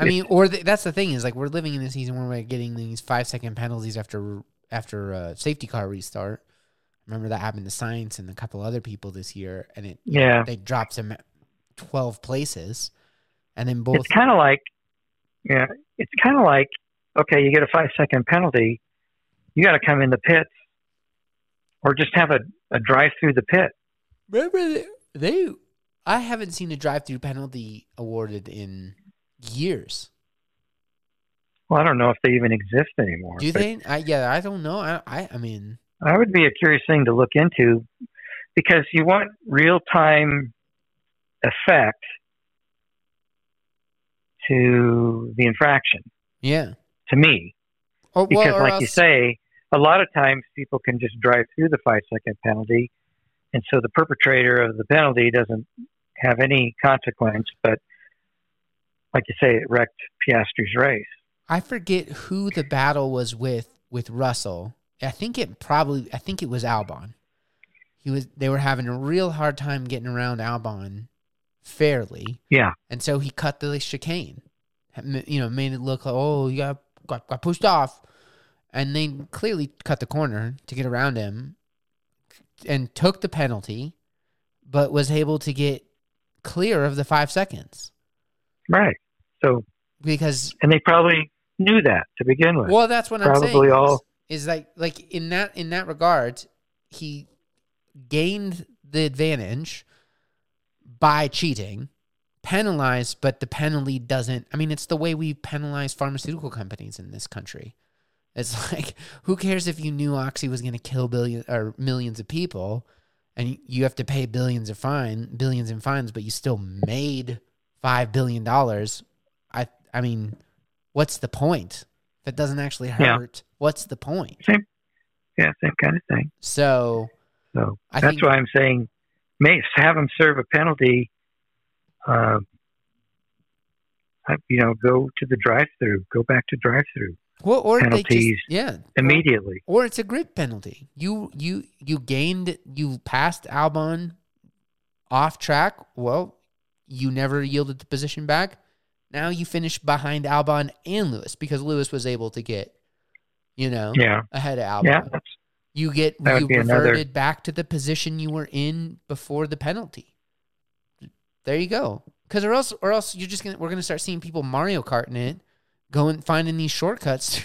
I 0.00 0.04
mean, 0.04 0.24
or 0.28 0.48
the, 0.48 0.62
that's 0.62 0.84
the 0.84 0.92
thing 0.92 1.12
is 1.12 1.24
like 1.24 1.34
we're 1.34 1.48
living 1.48 1.74
in 1.74 1.82
a 1.82 1.90
season 1.90 2.16
where 2.16 2.28
we're 2.28 2.42
getting 2.42 2.74
these 2.74 3.00
five 3.00 3.26
second 3.26 3.56
penalties 3.56 3.96
after 3.96 4.42
after 4.70 5.12
a 5.12 5.36
safety 5.36 5.66
car 5.66 5.88
restart. 5.88 6.42
Remember 7.06 7.28
that 7.28 7.40
happened 7.40 7.64
to 7.64 7.70
Sainz 7.70 8.18
and 8.18 8.30
a 8.30 8.34
couple 8.34 8.62
other 8.62 8.80
people 8.80 9.10
this 9.10 9.36
year, 9.36 9.68
and 9.76 9.84
it 9.84 9.98
yeah, 10.04 10.42
they 10.44 10.56
dropped 10.56 10.96
him 10.96 11.14
twelve 11.76 12.22
places, 12.22 12.90
and 13.56 13.68
then 13.68 13.82
both 13.82 13.96
it's 13.96 14.08
kind 14.08 14.30
of 14.30 14.36
like 14.38 14.62
yeah 15.44 15.66
it's 15.98 16.12
kind 16.22 16.36
of 16.36 16.44
like 16.44 16.68
okay 17.18 17.42
you 17.42 17.52
get 17.52 17.62
a 17.62 17.68
five 17.72 17.88
second 17.96 18.26
penalty 18.26 18.80
you 19.54 19.64
got 19.64 19.72
to 19.72 19.80
come 19.84 20.00
in 20.02 20.10
the 20.10 20.18
pits 20.18 20.50
or 21.82 21.94
just 21.94 22.10
have 22.14 22.30
a, 22.30 22.40
a 22.70 22.78
drive 22.78 23.10
through 23.18 23.32
the 23.32 23.42
pit. 23.42 23.70
Remember 24.30 24.58
they, 24.58 24.84
they 25.14 25.48
I 26.06 26.20
haven't 26.20 26.52
seen 26.52 26.72
a 26.72 26.76
drive 26.76 27.06
through 27.06 27.18
penalty 27.18 27.88
awarded 27.98 28.48
in 28.48 28.94
years. 29.52 30.10
well 31.68 31.80
i 31.80 31.84
don't 31.84 31.98
know 31.98 32.10
if 32.10 32.16
they 32.22 32.32
even 32.32 32.52
exist 32.52 32.92
anymore 32.98 33.38
Do 33.38 33.52
they? 33.52 33.78
I, 33.86 33.98
yeah, 33.98 34.30
I 34.30 34.40
don't 34.40 34.62
know. 34.62 34.78
I 34.78 35.00
I, 35.06 35.28
I 35.32 35.38
mean, 35.38 35.78
that 36.00 36.16
would 36.18 36.32
be 36.32 36.46
a 36.46 36.50
curious 36.50 36.82
thing 36.86 37.04
to 37.06 37.14
look 37.14 37.30
into 37.34 37.86
because 38.54 38.84
you 38.92 39.04
want 39.04 39.30
real 39.46 39.80
time 39.92 40.52
effect 41.42 42.04
to 44.48 45.32
the 45.36 45.46
infraction 45.46 46.00
yeah. 46.40 46.72
to 47.08 47.16
me 47.16 47.54
oh, 48.14 48.26
because 48.26 48.46
well, 48.46 48.56
or 48.56 48.68
like 48.68 48.80
you 48.80 48.86
say 48.86 49.38
a 49.72 49.78
lot 49.78 50.00
of 50.00 50.08
times 50.12 50.42
people 50.56 50.78
can 50.78 50.98
just 50.98 51.18
drive 51.20 51.44
through 51.54 51.68
the 51.68 51.78
five 51.84 52.00
second 52.12 52.36
penalty 52.44 52.90
and 53.52 53.62
so 53.72 53.80
the 53.80 53.88
perpetrator 53.90 54.56
of 54.62 54.76
the 54.76 54.84
penalty 54.84 55.30
doesn't 55.30 55.66
have 56.16 56.40
any 56.40 56.74
consequence 56.84 57.46
but 57.62 57.78
like 59.14 59.24
you 59.28 59.34
say 59.42 59.56
it 59.56 59.64
wrecked 59.68 60.00
piastri's 60.26 60.74
race 60.76 61.04
I 61.50 61.58
forget 61.58 62.08
who 62.08 62.48
the 62.48 62.62
battle 62.62 63.10
was 63.10 63.34
with 63.34 63.74
with 63.90 64.08
Russell. 64.08 64.76
I 65.02 65.10
think 65.10 65.36
it 65.36 65.58
probably 65.58 66.08
I 66.12 66.18
think 66.18 66.42
it 66.42 66.48
was 66.48 66.62
Albon. 66.62 67.14
He 67.98 68.10
was 68.10 68.28
they 68.36 68.48
were 68.48 68.58
having 68.58 68.86
a 68.86 68.96
real 68.96 69.32
hard 69.32 69.58
time 69.58 69.84
getting 69.84 70.06
around 70.06 70.38
Albon 70.38 71.08
fairly, 71.60 72.40
yeah 72.48 72.74
and 72.88 73.02
so 73.02 73.18
he 73.18 73.30
cut 73.30 73.58
the 73.58 73.78
chicane. 73.80 74.42
You 75.26 75.40
know, 75.40 75.50
made 75.50 75.72
it 75.72 75.80
look 75.80 76.06
like 76.06 76.14
oh 76.14 76.46
you 76.46 76.58
got 76.58 76.82
got, 77.08 77.26
got 77.26 77.42
pushed 77.42 77.64
off, 77.64 78.00
and 78.72 78.94
they 78.94 79.08
clearly 79.32 79.72
cut 79.82 79.98
the 79.98 80.06
corner 80.06 80.54
to 80.68 80.74
get 80.76 80.86
around 80.86 81.16
him, 81.16 81.56
and 82.64 82.94
took 82.94 83.22
the 83.22 83.28
penalty, 83.28 83.94
but 84.64 84.92
was 84.92 85.10
able 85.10 85.40
to 85.40 85.52
get 85.52 85.84
clear 86.44 86.84
of 86.84 86.94
the 86.94 87.04
five 87.04 87.30
seconds 87.30 87.90
right 88.70 88.96
so 89.44 89.62
because 90.00 90.54
and 90.62 90.72
they 90.72 90.78
probably 90.78 91.30
knew 91.58 91.82
that 91.82 92.06
to 92.16 92.24
begin 92.24 92.56
with 92.56 92.70
Well, 92.70 92.88
that's 92.88 93.10
what 93.10 93.20
I'm 93.20 93.26
Probably 93.28 93.50
saying. 93.50 93.64
is- 93.66 93.72
all- 93.72 94.04
is, 94.30 94.46
like 94.46 94.68
like 94.76 95.12
in 95.12 95.28
that 95.30 95.54
in 95.56 95.68
that 95.70 95.86
regard, 95.86 96.42
he 96.88 97.26
gained 98.08 98.64
the 98.88 99.04
advantage 99.04 99.84
by 100.98 101.28
cheating, 101.28 101.88
penalized, 102.42 103.20
but 103.20 103.40
the 103.40 103.46
penalty 103.46 103.98
doesn't. 103.98 104.46
I 104.54 104.56
mean, 104.56 104.70
it's 104.70 104.86
the 104.86 104.96
way 104.96 105.14
we 105.14 105.34
penalize 105.34 105.92
pharmaceutical 105.94 106.48
companies 106.50 106.98
in 106.98 107.10
this 107.10 107.26
country. 107.26 107.74
It's 108.34 108.72
like 108.72 108.94
who 109.24 109.36
cares 109.36 109.66
if 109.66 109.80
you 109.80 109.90
knew 109.92 110.14
Oxy 110.14 110.48
was 110.48 110.62
going 110.62 110.72
to 110.72 110.78
kill 110.78 111.08
billion 111.08 111.44
or 111.48 111.74
millions 111.76 112.20
of 112.20 112.28
people, 112.28 112.86
and 113.36 113.58
you 113.66 113.82
have 113.82 113.96
to 113.96 114.04
pay 114.04 114.26
billions 114.26 114.70
of 114.70 114.78
fine 114.78 115.28
billions 115.36 115.70
in 115.70 115.80
fines, 115.80 116.12
but 116.12 116.22
you 116.22 116.30
still 116.30 116.56
made 116.58 117.40
five 117.82 118.12
billion 118.12 118.44
dollars. 118.44 119.02
I 119.52 119.66
I 119.92 120.00
mean, 120.00 120.36
what's 120.92 121.18
the 121.18 121.28
point? 121.28 121.84
If 122.22 122.28
it 122.28 122.36
doesn't 122.36 122.58
actually 122.58 122.88
Yeah. 122.88 123.18
hurt, 123.18 123.42
what's 123.58 123.84
the 123.86 123.96
point? 123.96 124.36
same 124.44 124.66
yeah 125.38 125.52
same 125.62 125.72
kind 125.82 125.96
of 125.96 126.02
thing 126.14 126.30
So 126.40 127.08
so 127.54 127.78
I 127.90 128.00
that's 128.00 128.12
think- 128.14 128.22
why 128.24 128.36
i'm 128.36 128.46
saying 128.54 128.88
may 129.38 129.62
have 129.76 129.94
them 129.96 130.08
serve 130.20 130.36
a 130.38 130.44
penalty 130.44 131.10
uh, 132.06 132.40
you 134.48 134.58
know 134.60 134.74
go 134.74 135.08
to 135.18 135.26
the 135.26 135.36
drive 135.36 135.66
through 135.78 136.04
go 136.12 136.22
back 136.24 136.46
to 136.48 136.56
drive 136.56 136.84
through 136.94 137.16
well, 137.42 137.60
or 137.62 137.78
they 137.78 137.84
Penalties 137.84 138.36
just 138.36 138.50
yeah, 138.50 138.76
immediately 138.96 139.62
or 139.66 139.86
it's 139.86 139.98
a 139.98 140.04
grid 140.04 140.34
penalty. 140.34 140.88
You 140.94 141.30
you 141.34 141.64
you 141.78 141.98
gained 141.98 142.58
you 142.74 142.98
passed 142.98 143.44
Albon 143.44 144.16
off 145.10 145.38
track. 145.38 145.78
Well, 145.96 146.36
you 146.92 147.10
never 147.10 147.42
yielded 147.42 147.78
the 147.78 147.86
position 147.86 148.26
back. 148.26 148.58
Now 149.12 149.28
you 149.30 149.46
finish 149.46 149.78
behind 149.78 150.24
Albon 150.24 150.70
and 150.84 151.10
Lewis 151.12 151.34
because 151.36 151.62
Lewis 151.62 151.90
was 151.92 152.04
able 152.06 152.30
to 152.30 152.42
get, 152.42 152.74
you 153.56 153.70
know, 153.70 153.92
yeah 153.96 154.22
ahead 154.32 154.58
of 154.58 154.64
Albon. 154.64 154.84
yeah 154.84 155.18
You 155.72 155.92
get 155.92 156.16
you 156.20 156.46
be 156.48 156.54
another- 156.56 156.82
reverted 156.82 157.12
back 157.12 157.44
to 157.44 157.52
the 157.52 157.64
position 157.64 158.18
you 158.18 158.30
were 158.30 158.48
in 158.50 158.98
before 159.08 159.46
the 159.46 159.56
penalty. 159.56 160.14
There 161.44 161.56
you 161.56 161.68
go. 161.68 162.02
Because 162.28 162.44
or 162.44 162.52
else 162.52 162.72
or 162.82 162.92
else 162.92 163.14
you're 163.14 163.28
just 163.28 163.42
gonna 163.44 163.56
we're 163.58 163.70
gonna 163.70 163.82
start 163.82 164.00
seeing 164.00 164.20
people 164.20 164.42
Mario 164.42 164.82
Karting 164.82 165.16
it, 165.16 165.40
going 165.90 166.20
finding 166.20 166.56
these 166.56 166.70
shortcuts 166.70 167.40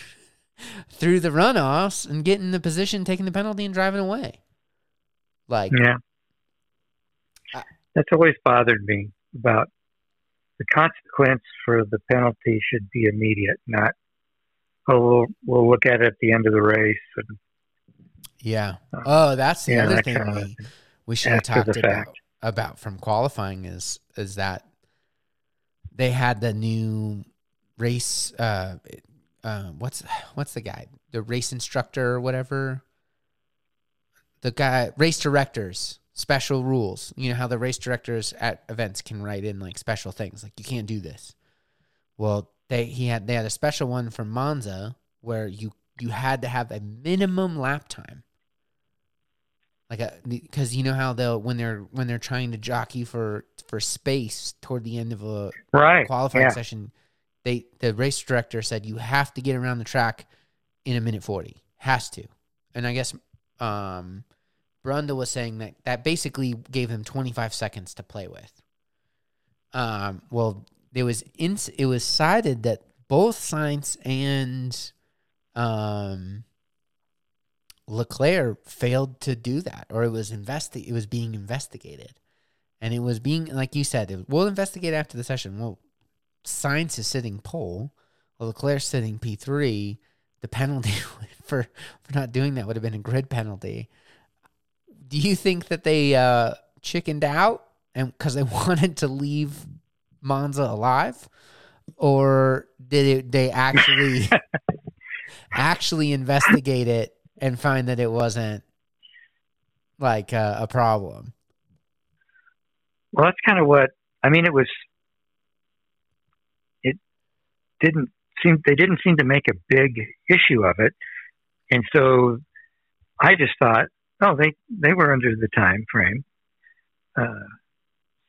through 0.91 1.19
the 1.19 1.29
runoffs 1.29 2.07
and 2.09 2.23
getting 2.25 2.51
the 2.51 2.59
position, 2.59 3.03
taking 3.05 3.25
the 3.25 3.31
penalty, 3.31 3.65
and 3.65 3.73
driving 3.73 3.99
away. 4.01 4.41
Like 5.47 5.71
yeah 5.75 5.95
I- 7.53 7.63
that's 7.95 8.09
always 8.11 8.35
bothered 8.43 8.83
me 8.85 9.09
about 9.35 9.69
the 10.59 10.65
consequence 10.73 11.41
for 11.65 11.83
the 11.85 11.99
penalty 12.11 12.59
should 12.71 12.89
be 12.91 13.05
immediate 13.05 13.57
not 13.67 13.91
oh 14.89 14.99
we'll, 14.99 15.25
we'll 15.45 15.69
look 15.69 15.85
at 15.85 16.01
it 16.01 16.07
at 16.07 16.13
the 16.21 16.31
end 16.31 16.45
of 16.47 16.53
the 16.53 16.61
race 16.61 16.97
and 17.17 17.37
yeah. 18.41 18.75
Oh, 18.93 19.35
that's 19.35 19.65
the 19.65 19.73
Yeah, 19.73 19.85
other 19.85 19.95
that 19.95 20.05
thing 20.05 20.31
we, 20.31 20.55
we 21.07 21.15
should 21.15 21.31
have 21.31 21.41
talked 21.43 21.75
about. 21.77 22.07
about 22.43 22.77
from 22.79 22.99
qualifying 22.99 23.65
is 23.65 23.99
is 24.17 24.35
that 24.35 24.63
they 25.95 26.11
had 26.11 26.41
the 26.41 26.53
new 26.53 27.23
race. 27.79 28.33
Uh, 28.37 28.77
uh, 29.43 29.63
what's 29.79 30.03
what's 30.35 30.53
the 30.53 30.61
guy? 30.61 30.85
The 31.11 31.23
race 31.23 31.51
instructor 31.51 32.11
or 32.11 32.21
whatever. 32.21 32.83
The 34.41 34.51
guy, 34.51 34.91
race 34.95 35.19
directors, 35.19 35.99
special 36.15 36.63
rules. 36.63 37.13
You 37.15 37.29
know 37.29 37.35
how 37.35 37.45
the 37.47 37.59
race 37.59 37.77
directors 37.77 38.33
at 38.39 38.63
events 38.69 39.03
can 39.03 39.21
write 39.21 39.43
in 39.43 39.59
like 39.59 39.77
special 39.77 40.11
things, 40.11 40.41
like 40.41 40.53
you 40.57 40.65
can't 40.65 40.87
do 40.87 40.99
this. 40.99 41.35
Well, 42.17 42.49
they 42.69 42.85
he 42.85 43.05
had 43.05 43.27
they 43.27 43.35
had 43.35 43.45
a 43.45 43.51
special 43.51 43.87
one 43.87 44.09
for 44.09 44.25
Monza 44.25 44.95
where 45.21 45.47
you 45.47 45.71
you 45.99 46.09
had 46.09 46.41
to 46.41 46.47
have 46.47 46.71
a 46.71 46.79
minimum 46.79 47.57
lap 47.59 47.87
time 47.87 48.23
like 49.89 49.99
a 49.99 50.13
because 50.27 50.75
you 50.75 50.83
know 50.83 50.93
how 50.93 51.13
they'll 51.13 51.39
when 51.39 51.57
they're 51.57 51.85
when 51.91 52.07
they're 52.07 52.17
trying 52.17 52.51
to 52.51 52.57
jockey 52.57 53.03
for 53.03 53.45
for 53.67 53.79
space 53.79 54.55
toward 54.61 54.83
the 54.83 54.97
end 54.97 55.13
of 55.13 55.23
a 55.23 55.51
Right. 55.71 56.07
qualifying 56.07 56.45
yeah. 56.45 56.49
session 56.49 56.91
they 57.43 57.65
the 57.79 57.93
race 57.93 58.19
director 58.19 58.61
said 58.61 58.85
you 58.85 58.97
have 58.97 59.33
to 59.35 59.41
get 59.41 59.55
around 59.55 59.77
the 59.77 59.83
track 59.83 60.25
in 60.85 60.95
a 60.95 61.01
minute 61.01 61.23
40 61.23 61.55
has 61.77 62.09
to 62.11 62.23
and 62.73 62.87
i 62.87 62.93
guess 62.93 63.13
um 63.59 64.23
Brundle 64.85 65.17
was 65.17 65.29
saying 65.29 65.57
that 65.57 65.75
that 65.83 66.03
basically 66.03 66.53
gave 66.71 66.89
him 66.89 67.03
25 67.03 67.53
seconds 67.53 67.93
to 67.95 68.03
play 68.03 68.27
with 68.27 68.61
um 69.73 70.21
well 70.29 70.65
it 70.93 71.03
was 71.03 71.23
in, 71.37 71.57
it 71.77 71.87
was 71.87 72.03
cited 72.03 72.63
that 72.63 72.81
both 73.07 73.37
Sainz 73.37 73.97
and 74.05 74.91
um 75.55 76.43
Leclerc 77.87 78.67
failed 78.67 79.21
to 79.21 79.35
do 79.35 79.61
that, 79.61 79.87
or 79.91 80.03
it 80.03 80.09
was 80.09 80.31
investi- 80.31 80.87
It 80.87 80.93
was 80.93 81.05
being 81.05 81.35
investigated, 81.35 82.19
and 82.81 82.93
it 82.93 82.99
was 82.99 83.19
being 83.19 83.45
like 83.45 83.75
you 83.75 83.83
said. 83.83 84.09
It, 84.09 84.27
we'll 84.27 84.47
investigate 84.47 84.93
after 84.93 85.17
the 85.17 85.23
session. 85.23 85.59
Well, 85.59 85.79
Sainz 86.43 86.97
is 86.97 87.07
sitting 87.07 87.39
pole, 87.39 87.93
well, 88.39 88.47
Leclerc's 88.47 88.85
sitting 88.85 89.19
P 89.19 89.35
three. 89.35 89.99
The 90.41 90.47
penalty 90.47 90.91
for 91.43 91.67
for 92.03 92.13
not 92.13 92.31
doing 92.31 92.55
that 92.55 92.65
would 92.67 92.75
have 92.75 92.83
been 92.83 92.93
a 92.93 92.99
grid 92.99 93.29
penalty. 93.29 93.89
Do 95.07 95.17
you 95.17 95.35
think 95.35 95.67
that 95.67 95.83
they 95.83 96.15
uh, 96.15 96.53
chickened 96.81 97.23
out 97.23 97.65
and 97.93 98.11
because 98.17 98.35
they 98.35 98.43
wanted 98.67 98.97
to 98.97 99.07
leave 99.07 99.65
Monza 100.21 100.63
alive, 100.63 101.29
or 101.97 102.67
did 102.85 103.05
it, 103.05 103.31
they 103.31 103.51
actually 103.51 104.29
actually 105.51 106.11
investigate 106.11 106.87
it 106.87 107.15
and 107.37 107.59
find 107.59 107.87
that 107.87 107.99
it 107.99 108.11
wasn't 108.11 108.63
like 109.99 110.33
uh, 110.33 110.55
a 110.59 110.67
problem? 110.67 111.33
Well, 113.11 113.25
that's 113.25 113.37
kind 113.45 113.59
of 113.59 113.67
what 113.67 113.91
I 114.23 114.29
mean. 114.29 114.45
It 114.45 114.53
was. 114.53 114.69
It 116.83 116.97
didn't 117.79 118.09
seem 118.43 118.61
they 118.65 118.75
didn't 118.75 118.99
seem 119.03 119.17
to 119.17 119.23
make 119.23 119.47
a 119.49 119.53
big 119.69 119.95
issue 120.29 120.65
of 120.65 120.75
it, 120.79 120.93
and 121.71 121.83
so 121.95 122.39
I 123.19 123.35
just 123.35 123.53
thought, 123.57 123.87
oh, 124.25 124.35
they 124.35 124.53
they 124.69 124.93
were 124.93 125.13
under 125.13 125.35
the 125.35 125.47
time 125.55 125.85
frame, 125.91 126.23
uh, 127.17 127.45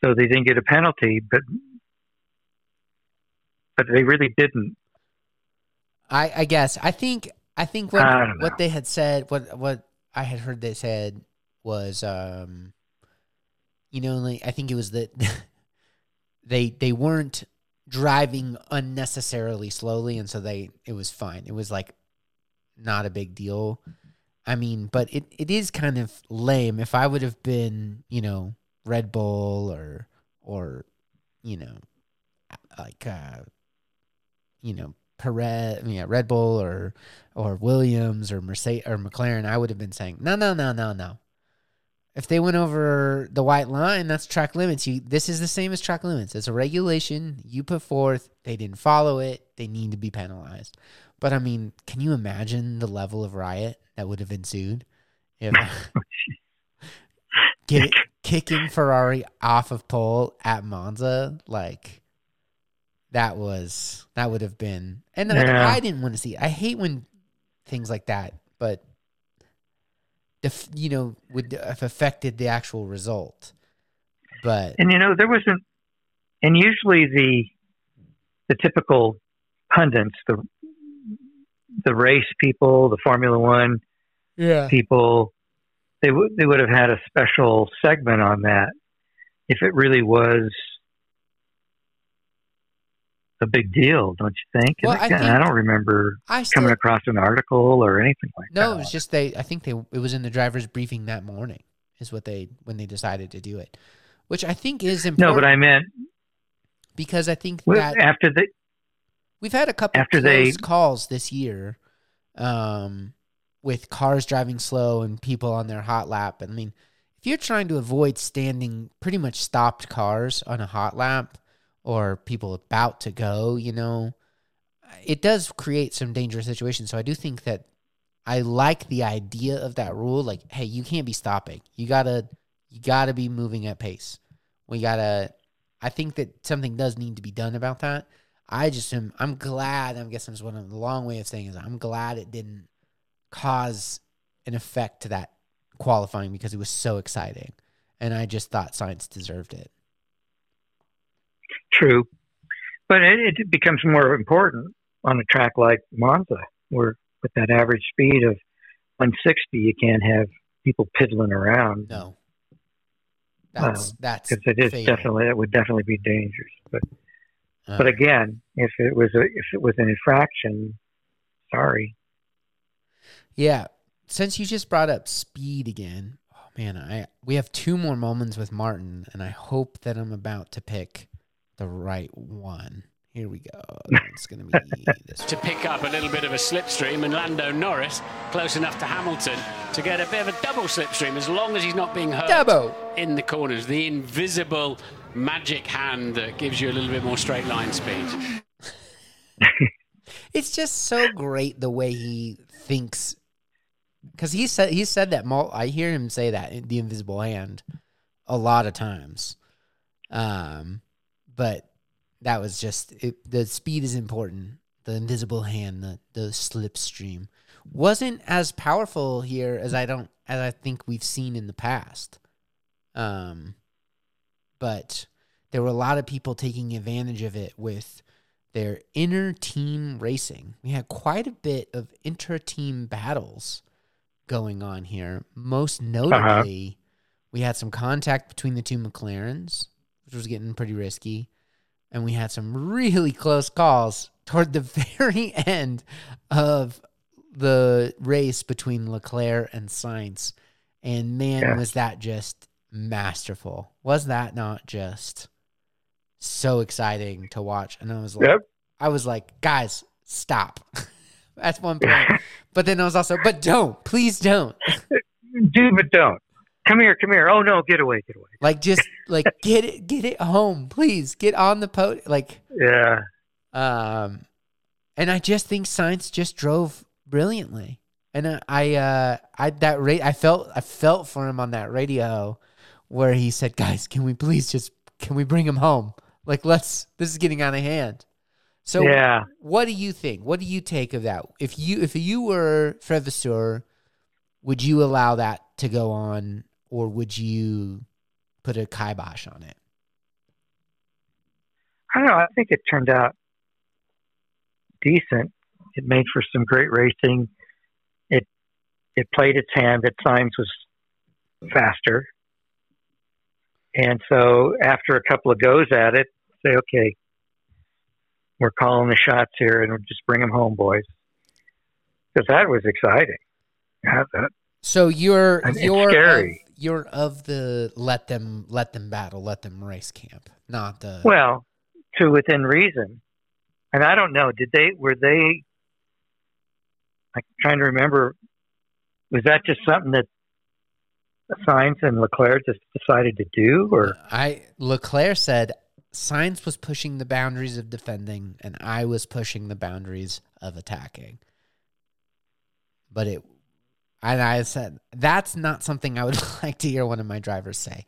so 0.04 0.14
they 0.14 0.26
didn't 0.26 0.46
get 0.46 0.58
a 0.58 0.62
penalty, 0.62 1.20
but 1.30 1.40
but 3.76 3.86
they 3.92 4.04
really 4.04 4.32
didn't. 4.36 4.76
I, 6.08 6.32
I 6.36 6.44
guess. 6.44 6.78
I 6.82 6.90
think 6.90 7.30
I 7.56 7.64
think 7.64 7.92
what 7.92 8.02
I 8.02 8.32
what 8.38 8.58
they 8.58 8.68
had 8.68 8.86
said 8.86 9.30
what 9.30 9.56
what 9.58 9.88
I 10.14 10.22
had 10.22 10.40
heard 10.40 10.60
they 10.60 10.74
said 10.74 11.20
was 11.64 12.04
um 12.04 12.72
you 13.90 14.00
know 14.00 14.16
like 14.16 14.42
I 14.46 14.50
think 14.50 14.70
it 14.70 14.76
was 14.76 14.92
that 14.92 15.10
they 16.44 16.70
they 16.70 16.92
weren't 16.92 17.44
driving 17.88 18.56
unnecessarily 18.70 19.70
slowly 19.70 20.18
and 20.18 20.28
so 20.28 20.40
they 20.40 20.70
it 20.84 20.92
was 20.92 21.10
fine. 21.10 21.44
It 21.46 21.54
was 21.54 21.70
like 21.70 21.94
not 22.76 23.06
a 23.06 23.10
big 23.10 23.34
deal 23.34 23.80
I 24.46 24.54
mean 24.54 24.88
but 24.90 25.12
it, 25.12 25.24
it 25.36 25.50
is 25.50 25.70
kind 25.70 25.98
of 25.98 26.12
lame 26.28 26.80
if 26.80 26.94
I 26.94 27.06
would 27.06 27.22
have 27.22 27.42
been 27.42 28.04
you 28.08 28.20
know 28.20 28.54
Red 28.84 29.12
Bull 29.12 29.72
or 29.72 30.08
or 30.40 30.84
you 31.42 31.56
know 31.56 31.76
like 32.78 33.06
uh 33.06 33.40
you 34.62 34.74
know 34.74 34.94
Perez, 35.18 35.82
yeah, 35.86 36.04
Red 36.06 36.28
Bull 36.28 36.60
or 36.60 36.94
or 37.34 37.56
Williams 37.56 38.32
or 38.32 38.40
Mercedes 38.40 38.86
or 38.86 38.98
McLaren, 38.98 39.46
I 39.46 39.56
would 39.56 39.70
have 39.70 39.78
been 39.78 39.92
saying 39.92 40.18
no, 40.20 40.36
no, 40.36 40.54
no, 40.54 40.72
no, 40.72 40.92
no. 40.92 41.18
If 42.14 42.28
they 42.28 42.40
went 42.40 42.56
over 42.56 43.28
the 43.30 43.42
white 43.42 43.68
line, 43.68 44.06
that's 44.06 44.26
track 44.26 44.54
limits. 44.54 44.86
You, 44.86 45.00
this 45.04 45.28
is 45.28 45.38
the 45.38 45.46
same 45.46 45.70
as 45.72 45.82
track 45.82 46.02
limits. 46.02 46.34
It's 46.34 46.48
a 46.48 46.52
regulation 46.52 47.42
you 47.44 47.62
put 47.62 47.82
forth. 47.82 48.30
They 48.44 48.56
didn't 48.56 48.78
follow 48.78 49.18
it. 49.18 49.46
They 49.56 49.66
need 49.66 49.90
to 49.90 49.98
be 49.98 50.10
penalized. 50.10 50.78
But 51.26 51.32
I 51.32 51.40
mean, 51.40 51.72
can 51.88 52.00
you 52.00 52.12
imagine 52.12 52.78
the 52.78 52.86
level 52.86 53.24
of 53.24 53.34
riot 53.34 53.80
that 53.96 54.06
would 54.06 54.20
have 54.20 54.30
ensued 54.30 54.84
if 55.40 55.52
oh, 55.96 56.00
get, 57.66 57.92
kicking 58.22 58.68
Ferrari 58.68 59.24
off 59.42 59.72
of 59.72 59.88
pole 59.88 60.36
at 60.44 60.62
Monza? 60.62 61.40
Like 61.48 62.02
that 63.10 63.36
was 63.36 64.06
that 64.14 64.30
would 64.30 64.40
have 64.40 64.56
been 64.56 65.02
and 65.16 65.28
like, 65.30 65.48
Yeah. 65.48 65.66
I 65.66 65.80
didn't 65.80 66.00
want 66.00 66.14
to 66.14 66.20
see. 66.20 66.36
I 66.36 66.46
hate 66.46 66.78
when 66.78 67.06
things 67.64 67.90
like 67.90 68.06
that, 68.06 68.34
but 68.60 68.84
if 70.44 70.68
you 70.76 70.90
know 70.90 71.16
would 71.32 71.50
have 71.54 71.82
affected 71.82 72.38
the 72.38 72.46
actual 72.46 72.86
result. 72.86 73.52
But 74.44 74.76
And 74.78 74.92
you 74.92 74.98
know, 75.00 75.16
there 75.18 75.26
wasn't, 75.26 75.64
and 76.40 76.56
usually 76.56 77.06
the 77.06 77.46
the 78.46 78.54
typical 78.62 79.16
pundits, 79.74 80.14
the 80.28 80.40
the 81.86 81.94
race 81.94 82.26
people, 82.42 82.90
the 82.90 82.98
Formula 83.02 83.38
One 83.38 83.78
yeah, 84.36 84.68
people, 84.68 85.32
they 86.02 86.10
would 86.10 86.36
they 86.36 86.44
would 86.44 86.60
have 86.60 86.68
had 86.68 86.90
a 86.90 87.00
special 87.06 87.70
segment 87.82 88.20
on 88.20 88.42
that 88.42 88.68
if 89.48 89.62
it 89.62 89.72
really 89.72 90.02
was 90.02 90.50
a 93.40 93.46
big 93.46 93.72
deal, 93.72 94.14
don't 94.14 94.34
you 94.34 94.60
think? 94.60 94.76
Well, 94.82 94.92
I 94.92 95.08
think- 95.08 95.20
I 95.20 95.38
don't 95.38 95.54
remember 95.54 96.18
I 96.28 96.42
still 96.42 96.62
coming 96.62 96.72
across 96.72 97.02
an 97.06 97.16
article 97.16 97.84
or 97.84 98.00
anything 98.00 98.30
like 98.36 98.48
that. 98.52 98.60
no. 98.60 98.74
It 98.74 98.78
was 98.78 98.90
just 98.90 99.10
they. 99.10 99.34
I 99.34 99.42
think 99.42 99.62
they. 99.62 99.72
It 99.92 99.98
was 99.98 100.12
in 100.12 100.22
the 100.22 100.30
drivers' 100.30 100.66
briefing 100.66 101.06
that 101.06 101.24
morning. 101.24 101.62
Is 101.98 102.12
what 102.12 102.26
they 102.26 102.48
when 102.64 102.76
they 102.76 102.84
decided 102.84 103.30
to 103.30 103.40
do 103.40 103.58
it, 103.58 103.78
which 104.28 104.44
I 104.44 104.52
think 104.52 104.84
is 104.84 105.06
important. 105.06 105.34
no, 105.34 105.40
but 105.40 105.48
I 105.48 105.56
meant 105.56 105.86
because 106.94 107.26
I 107.26 107.34
think 107.34 107.62
well, 107.64 107.78
that 107.78 107.96
after 107.98 108.30
the 108.30 108.48
We've 109.40 109.52
had 109.52 109.68
a 109.68 109.74
couple 109.74 110.00
After 110.00 110.20
they- 110.20 110.52
calls 110.52 111.08
this 111.08 111.30
year, 111.32 111.78
um, 112.36 113.12
with 113.62 113.90
cars 113.90 114.26
driving 114.26 114.58
slow 114.58 115.02
and 115.02 115.20
people 115.20 115.52
on 115.52 115.66
their 115.66 115.82
hot 115.82 116.08
lap. 116.08 116.40
And 116.42 116.52
I 116.52 116.54
mean, 116.54 116.72
if 117.18 117.26
you're 117.26 117.36
trying 117.36 117.68
to 117.68 117.78
avoid 117.78 118.18
standing 118.18 118.90
pretty 119.00 119.18
much 119.18 119.36
stopped 119.40 119.88
cars 119.88 120.42
on 120.44 120.60
a 120.60 120.66
hot 120.66 120.96
lap 120.96 121.38
or 121.82 122.16
people 122.16 122.54
about 122.54 123.00
to 123.02 123.10
go, 123.10 123.56
you 123.56 123.72
know, 123.72 124.12
it 125.04 125.20
does 125.20 125.50
create 125.52 125.94
some 125.94 126.12
dangerous 126.12 126.46
situations. 126.46 126.90
So 126.90 126.98
I 126.98 127.02
do 127.02 127.14
think 127.14 127.42
that 127.42 127.66
I 128.24 128.40
like 128.40 128.88
the 128.88 129.02
idea 129.02 129.58
of 129.58 129.76
that 129.76 129.94
rule. 129.94 130.22
Like, 130.22 130.50
hey, 130.50 130.64
you 130.64 130.82
can't 130.84 131.06
be 131.06 131.12
stopping. 131.12 131.60
You 131.74 131.86
gotta, 131.86 132.28
you 132.68 132.80
gotta 132.80 133.14
be 133.14 133.28
moving 133.28 133.66
at 133.66 133.78
pace. 133.78 134.18
We 134.68 134.80
gotta. 134.80 135.32
I 135.80 135.90
think 135.90 136.14
that 136.16 136.46
something 136.46 136.76
does 136.76 136.98
need 136.98 137.16
to 137.16 137.22
be 137.22 137.30
done 137.30 137.54
about 137.54 137.80
that. 137.80 138.06
I 138.48 138.70
just 138.70 138.92
am. 138.94 139.12
I'm 139.18 139.36
glad. 139.36 139.96
I 139.96 140.04
guess 140.04 140.26
that's 140.26 140.42
what 140.42 140.54
I'm, 140.54 140.68
the 140.68 140.76
long 140.76 141.04
way 141.06 141.18
of 141.18 141.26
saying 141.26 141.46
is 141.46 141.56
I'm 141.56 141.78
glad 141.78 142.18
it 142.18 142.30
didn't 142.30 142.68
cause 143.30 144.00
an 144.46 144.54
effect 144.54 145.02
to 145.02 145.08
that 145.08 145.32
qualifying 145.78 146.32
because 146.32 146.54
it 146.54 146.58
was 146.58 146.70
so 146.70 146.98
exciting, 146.98 147.52
and 148.00 148.14
I 148.14 148.26
just 148.26 148.50
thought 148.50 148.72
Sainz 148.72 149.08
deserved 149.08 149.52
it. 149.52 149.70
True, 151.72 152.04
but 152.88 153.02
it, 153.02 153.34
it 153.38 153.50
becomes 153.50 153.80
more 153.84 154.14
important 154.14 154.74
on 155.04 155.18
a 155.18 155.24
track 155.24 155.52
like 155.56 155.80
Monza, 155.92 156.38
where 156.70 156.96
with 157.22 157.32
that 157.34 157.50
average 157.50 157.82
speed 157.92 158.22
of 158.24 158.36
160, 158.98 159.36
you 159.52 159.74
can't 159.80 160.02
have 160.02 160.28
people 160.64 160.88
piddling 160.94 161.32
around 161.32 161.88
No, 161.90 162.16
uh, 163.56 163.62
that's 163.62 163.92
that's 163.98 164.30
because 164.30 164.42
it 164.46 164.64
is 164.64 164.70
fatal. 164.70 164.94
definitely 164.96 165.26
it 165.26 165.36
would 165.36 165.50
definitely 165.50 165.84
be 165.84 165.98
dangerous. 165.98 166.52
But 166.70 166.82
Uh, 167.68 167.78
but 167.78 167.86
again, 167.86 168.40
if 168.56 168.70
it 168.78 168.94
was 168.94 169.10
a, 169.14 169.20
if 169.22 169.46
it 169.52 169.60
was 169.60 169.74
an 169.78 169.88
infraction, 169.88 170.78
sorry. 171.52 171.96
Yeah. 173.34 173.66
Since 174.08 174.38
you 174.38 174.46
just 174.46 174.68
brought 174.68 174.88
up 174.88 175.08
speed 175.08 175.66
again, 175.66 176.18
oh 176.32 176.48
man, 176.56 176.76
I 176.76 177.06
we 177.24 177.34
have 177.34 177.50
two 177.50 177.76
more 177.76 177.96
moments 177.96 178.36
with 178.36 178.52
Martin, 178.52 179.04
and 179.12 179.22
I 179.22 179.30
hope 179.30 179.80
that 179.80 179.96
I'm 179.98 180.12
about 180.12 180.52
to 180.52 180.60
pick 180.60 181.08
the 181.56 181.66
right 181.66 182.10
one 182.16 182.84
Here 183.12 183.28
we 183.28 183.40
go. 183.40 183.60
It's 184.12 184.26
going 184.26 184.40
to 184.40 184.46
be 184.46 184.84
this. 185.06 185.20
to 185.26 185.36
pick 185.36 185.66
up 185.66 185.82
a 185.82 185.88
little 185.88 186.08
bit 186.08 186.24
of 186.24 186.32
a 186.32 186.36
slipstream, 186.36 187.04
and 187.04 187.12
Lando 187.12 187.50
Norris 187.52 188.00
close 188.30 188.56
enough 188.56 188.78
to 188.78 188.86
Hamilton 188.86 189.38
to 189.74 189.82
get 189.82 190.00
a 190.00 190.06
bit 190.06 190.26
of 190.26 190.28
a 190.28 190.42
double 190.42 190.64
slipstream 190.64 191.16
as 191.16 191.28
long 191.28 191.54
as 191.56 191.62
he's 191.62 191.74
not 191.74 191.94
being 191.94 192.12
hurt 192.12 192.28
Double. 192.28 192.74
in 192.96 193.14
the 193.14 193.22
corners. 193.22 193.66
The 193.66 193.86
invisible 193.86 194.78
magic 195.16 195.66
hand 195.66 196.14
that 196.14 196.38
gives 196.38 196.60
you 196.60 196.70
a 196.70 196.72
little 196.72 196.90
bit 196.90 197.02
more 197.02 197.16
straight 197.16 197.46
line 197.46 197.72
speed. 197.72 198.06
It's 200.36 200.50
just 200.50 200.84
so 200.84 201.10
great 201.12 201.60
the 201.60 201.70
way 201.70 201.90
he 201.90 202.38
thinks. 202.52 203.16
Because 204.10 204.32
he 204.32 204.46
said 204.46 204.70
he 204.70 204.84
said 204.84 205.10
that. 205.10 205.24
I 205.52 205.68
hear 205.68 205.90
him 205.90 206.10
say 206.10 206.30
that 206.30 206.68
the 206.68 206.78
invisible 206.78 207.22
hand 207.22 207.62
a 208.26 208.36
lot 208.36 208.66
of 208.66 208.74
times. 208.74 209.36
Um, 210.10 210.82
but 211.34 211.70
that 212.20 212.42
was 212.42 212.60
just 212.60 212.92
it, 213.02 213.16
the 213.28 213.46
speed 213.46 213.82
is 213.82 213.94
important. 213.94 214.58
The 214.84 214.92
invisible 214.92 215.42
hand, 215.42 215.82
the 215.82 215.98
the 216.12 216.28
slipstream, 216.28 217.28
wasn't 217.64 218.20
as 218.26 218.52
powerful 218.52 219.22
here 219.22 219.58
as 219.60 219.72
I 219.72 219.86
don't 219.86 220.10
as 220.28 220.38
I 220.38 220.50
think 220.50 220.86
we've 220.86 221.02
seen 221.02 221.34
in 221.34 221.46
the 221.46 221.54
past. 221.54 222.18
Um, 222.94 223.54
but 224.58 225.06
there 225.50 225.62
were 225.62 225.68
a 225.68 225.72
lot 225.72 225.98
of 225.98 226.06
people 226.06 226.34
taking 226.34 226.74
advantage 226.74 227.22
of 227.22 227.36
it 227.36 227.54
with 227.56 228.02
their 228.52 228.80
inner 228.94 229.32
team 229.32 229.98
racing. 229.98 230.54
We 230.62 230.70
had 230.70 230.88
quite 230.88 231.26
a 231.26 231.32
bit 231.32 231.68
of 231.74 231.92
inter 232.04 232.38
team 232.38 232.86
battles 232.86 233.62
going 234.26 234.62
on 234.62 234.84
here. 234.84 235.24
Most 235.34 235.80
uh-huh. 235.80 235.90
notably, 235.90 236.78
we 237.32 237.40
had 237.40 237.56
some 237.56 237.70
contact 237.70 238.28
between 238.28 238.54
the 238.54 238.62
two 238.62 238.78
McLarens, 238.78 239.66
which 240.04 240.14
was 240.14 240.26
getting 240.26 240.54
pretty 240.54 240.72
risky. 240.72 241.28
And 241.92 242.04
we 242.04 242.12
had 242.12 242.30
some 242.30 242.68
really 242.68 243.12
close 243.12 243.48
calls 243.48 244.10
toward 244.24 244.52
the 244.52 244.60
very 244.98 245.32
end 245.34 245.84
of 246.30 246.80
the 247.30 247.94
race 248.00 248.42
between 248.42 248.90
Leclerc 248.90 249.50
and 249.52 249.68
Sainz. 249.68 250.32
And 250.82 251.18
man, 251.18 251.42
Yeah. 251.42 251.56
was 251.56 251.72
that 251.72 251.98
just 251.98 252.48
masterful. 252.76 253.72
Was 253.82 254.06
that 254.06 254.34
not 254.34 254.66
just 254.66 255.28
so 256.20 256.60
exciting 256.60 257.28
to 257.30 257.42
watch? 257.42 257.78
And 257.80 257.92
I 257.92 258.00
was 258.00 258.16
like, 258.16 258.28
Yep. 258.28 258.40
I 258.78 258.88
was 258.88 259.06
like, 259.06 259.40
guys, 259.40 259.84
stop. 260.04 260.60
That's 261.36 261.60
one 261.60 261.78
point. 261.80 262.20
but 262.54 262.66
then 262.66 262.80
I 262.80 262.84
was 262.84 262.96
also, 262.96 263.16
but 263.22 263.40
don't, 263.42 263.82
please 263.84 264.18
don't. 264.18 264.54
Do 265.50 265.70
but 265.74 265.90
don't. 265.90 266.18
Come 266.66 266.80
here, 266.80 266.94
come 266.96 267.12
here. 267.12 267.28
Oh 267.28 267.42
no, 267.42 267.62
get 267.62 267.80
away, 267.80 268.02
get 268.06 268.16
away. 268.16 268.28
Like 268.40 268.60
just 268.60 268.82
like 269.06 269.26
get 269.42 269.64
it 269.64 269.86
get 269.86 270.04
it 270.04 270.20
home, 270.20 270.68
please. 270.68 271.14
Get 271.14 271.34
on 271.34 271.60
the 271.60 271.68
po 271.68 272.00
like 272.06 272.40
Yeah. 272.50 273.02
um 273.52 274.24
and 274.96 275.10
I 275.10 275.18
just 275.18 275.46
think 275.46 275.66
Sainz 275.66 276.10
just 276.10 276.36
drove 276.36 276.84
brilliantly. 277.06 277.80
And 278.14 278.26
I, 278.26 278.40
I 278.48 278.74
uh 278.74 279.16
I 279.38 279.50
that 279.50 279.80
rate 279.80 280.02
I 280.02 280.12
felt 280.12 280.48
I 280.56 280.60
felt 280.60 281.06
for 281.06 281.28
him 281.28 281.38
on 281.38 281.50
that 281.52 281.70
radio 281.70 282.38
where 282.88 283.14
he 283.14 283.30
said, 283.30 283.56
"Guys, 283.56 283.86
can 283.86 284.02
we 284.04 284.14
please 284.14 284.50
just 284.50 284.72
can 284.98 285.16
we 285.16 285.24
bring 285.24 285.46
him 285.46 285.56
home? 285.56 285.94
Like 286.24 286.44
let's 286.44 286.86
this 286.98 287.10
is 287.10 287.18
getting 287.18 287.42
out 287.42 287.54
of 287.54 287.60
hand." 287.60 288.04
So 288.66 288.82
yeah. 288.82 289.22
what 289.38 289.66
do 289.66 289.72
you 289.72 289.92
think? 289.92 290.24
What 290.24 290.40
do 290.40 290.46
you 290.46 290.60
take 290.60 290.92
of 290.92 291.04
that? 291.04 291.24
If 291.38 291.58
you 291.58 291.80
if 291.82 291.94
you 291.94 292.22
were 292.22 292.76
Fred 292.82 293.04
Vasseur, 293.04 293.64
would 294.42 294.62
you 294.62 294.82
allow 294.82 295.14
that 295.16 295.40
to 295.58 295.68
go 295.68 295.92
on, 295.92 296.44
or 296.68 296.88
would 296.88 297.16
you 297.16 297.84
put 298.42 298.56
a 298.56 298.66
kibosh 298.66 299.28
on 299.28 299.44
it? 299.44 299.56
I 301.94 302.00
don't 302.00 302.08
know. 302.08 302.14
I 302.14 302.26
think 302.34 302.48
it 302.50 302.60
turned 302.68 302.90
out 302.90 303.14
decent. 304.82 305.32
It 305.74 305.84
made 305.86 306.04
for 306.12 306.22
some 306.32 306.44
great 306.44 306.68
racing. 306.70 307.28
It 308.10 308.26
it 308.96 309.08
played 309.14 309.36
its 309.36 309.48
hand 309.54 309.84
at 309.84 309.94
times 310.04 310.32
was 310.36 310.50
faster, 311.52 312.06
and 313.76 314.00
so 314.08 314.54
after 314.60 314.96
a 314.96 315.02
couple 315.02 315.30
of 315.30 315.38
goes 315.38 315.66
at 315.70 315.94
it, 315.94 316.06
say, 316.44 316.56
okay, 316.56 316.96
we're 318.38 318.50
calling 318.50 318.88
the 318.88 318.96
shots 318.96 319.32
here, 319.38 319.62
and 319.62 319.70
we'll 319.72 319.80
just 319.88 320.04
bring 320.06 320.20
them 320.20 320.30
home, 320.30 320.54
boys, 320.54 320.82
because 322.14 322.26
that 322.28 322.48
was 322.48 322.62
exciting. 322.64 323.16
That- 323.84 324.06
that- 324.12 324.30
So 324.62 324.88
you're 324.88 325.42
it's 325.44 325.62
you're 325.62 325.90
scary. 325.90 326.42
Of, 326.46 326.52
you're 326.58 326.86
of 326.86 327.24
the 327.24 327.72
let 327.76 328.08
them 328.08 328.46
let 328.48 328.72
them 328.72 328.88
battle, 328.90 329.22
let 329.22 329.42
them 329.42 329.62
race 329.62 329.90
camp, 329.92 330.30
not 330.48 330.80
the 330.80 331.02
Well, 331.04 331.44
to 331.98 332.10
within 332.10 332.42
reason. 332.44 333.00
And 333.72 333.84
I 333.84 333.94
don't 333.94 334.12
know, 334.12 334.32
did 334.32 334.50
they 334.52 334.72
were 334.76 334.94
they 334.94 335.42
I'm 337.14 337.22
trying 337.40 337.58
to 337.58 337.66
remember 337.66 338.14
was 339.10 339.22
that 339.24 339.42
just 339.46 339.60
something 339.66 339.92
that 339.92 340.06
Sainz 341.46 341.76
and 341.82 342.00
Leclerc 342.00 342.44
just 342.46 342.60
decided 342.78 343.16
to 343.16 343.24
do 343.32 343.68
or 343.72 343.96
I 344.10 344.42
Leclerc 344.58 345.16
said 345.16 345.52
Sainz 345.92 346.44
was 346.44 346.56
pushing 346.56 346.98
the 346.98 347.04
boundaries 347.04 347.58
of 347.58 347.70
defending 347.70 348.36
and 348.40 348.56
I 348.60 348.84
was 348.84 349.06
pushing 349.06 349.48
the 349.48 349.56
boundaries 349.56 350.20
of 350.40 350.56
attacking. 350.56 351.18
But 352.92 353.06
it 353.06 353.24
and 354.02 354.22
I 354.22 354.42
said 354.42 354.78
that's 354.94 355.34
not 355.36 355.62
something 355.62 355.98
I 355.98 356.04
would 356.04 356.20
like 356.42 356.58
to 356.58 356.68
hear 356.68 356.86
one 356.86 357.00
of 357.00 357.06
my 357.06 357.18
drivers 357.18 357.58
say. 357.58 357.84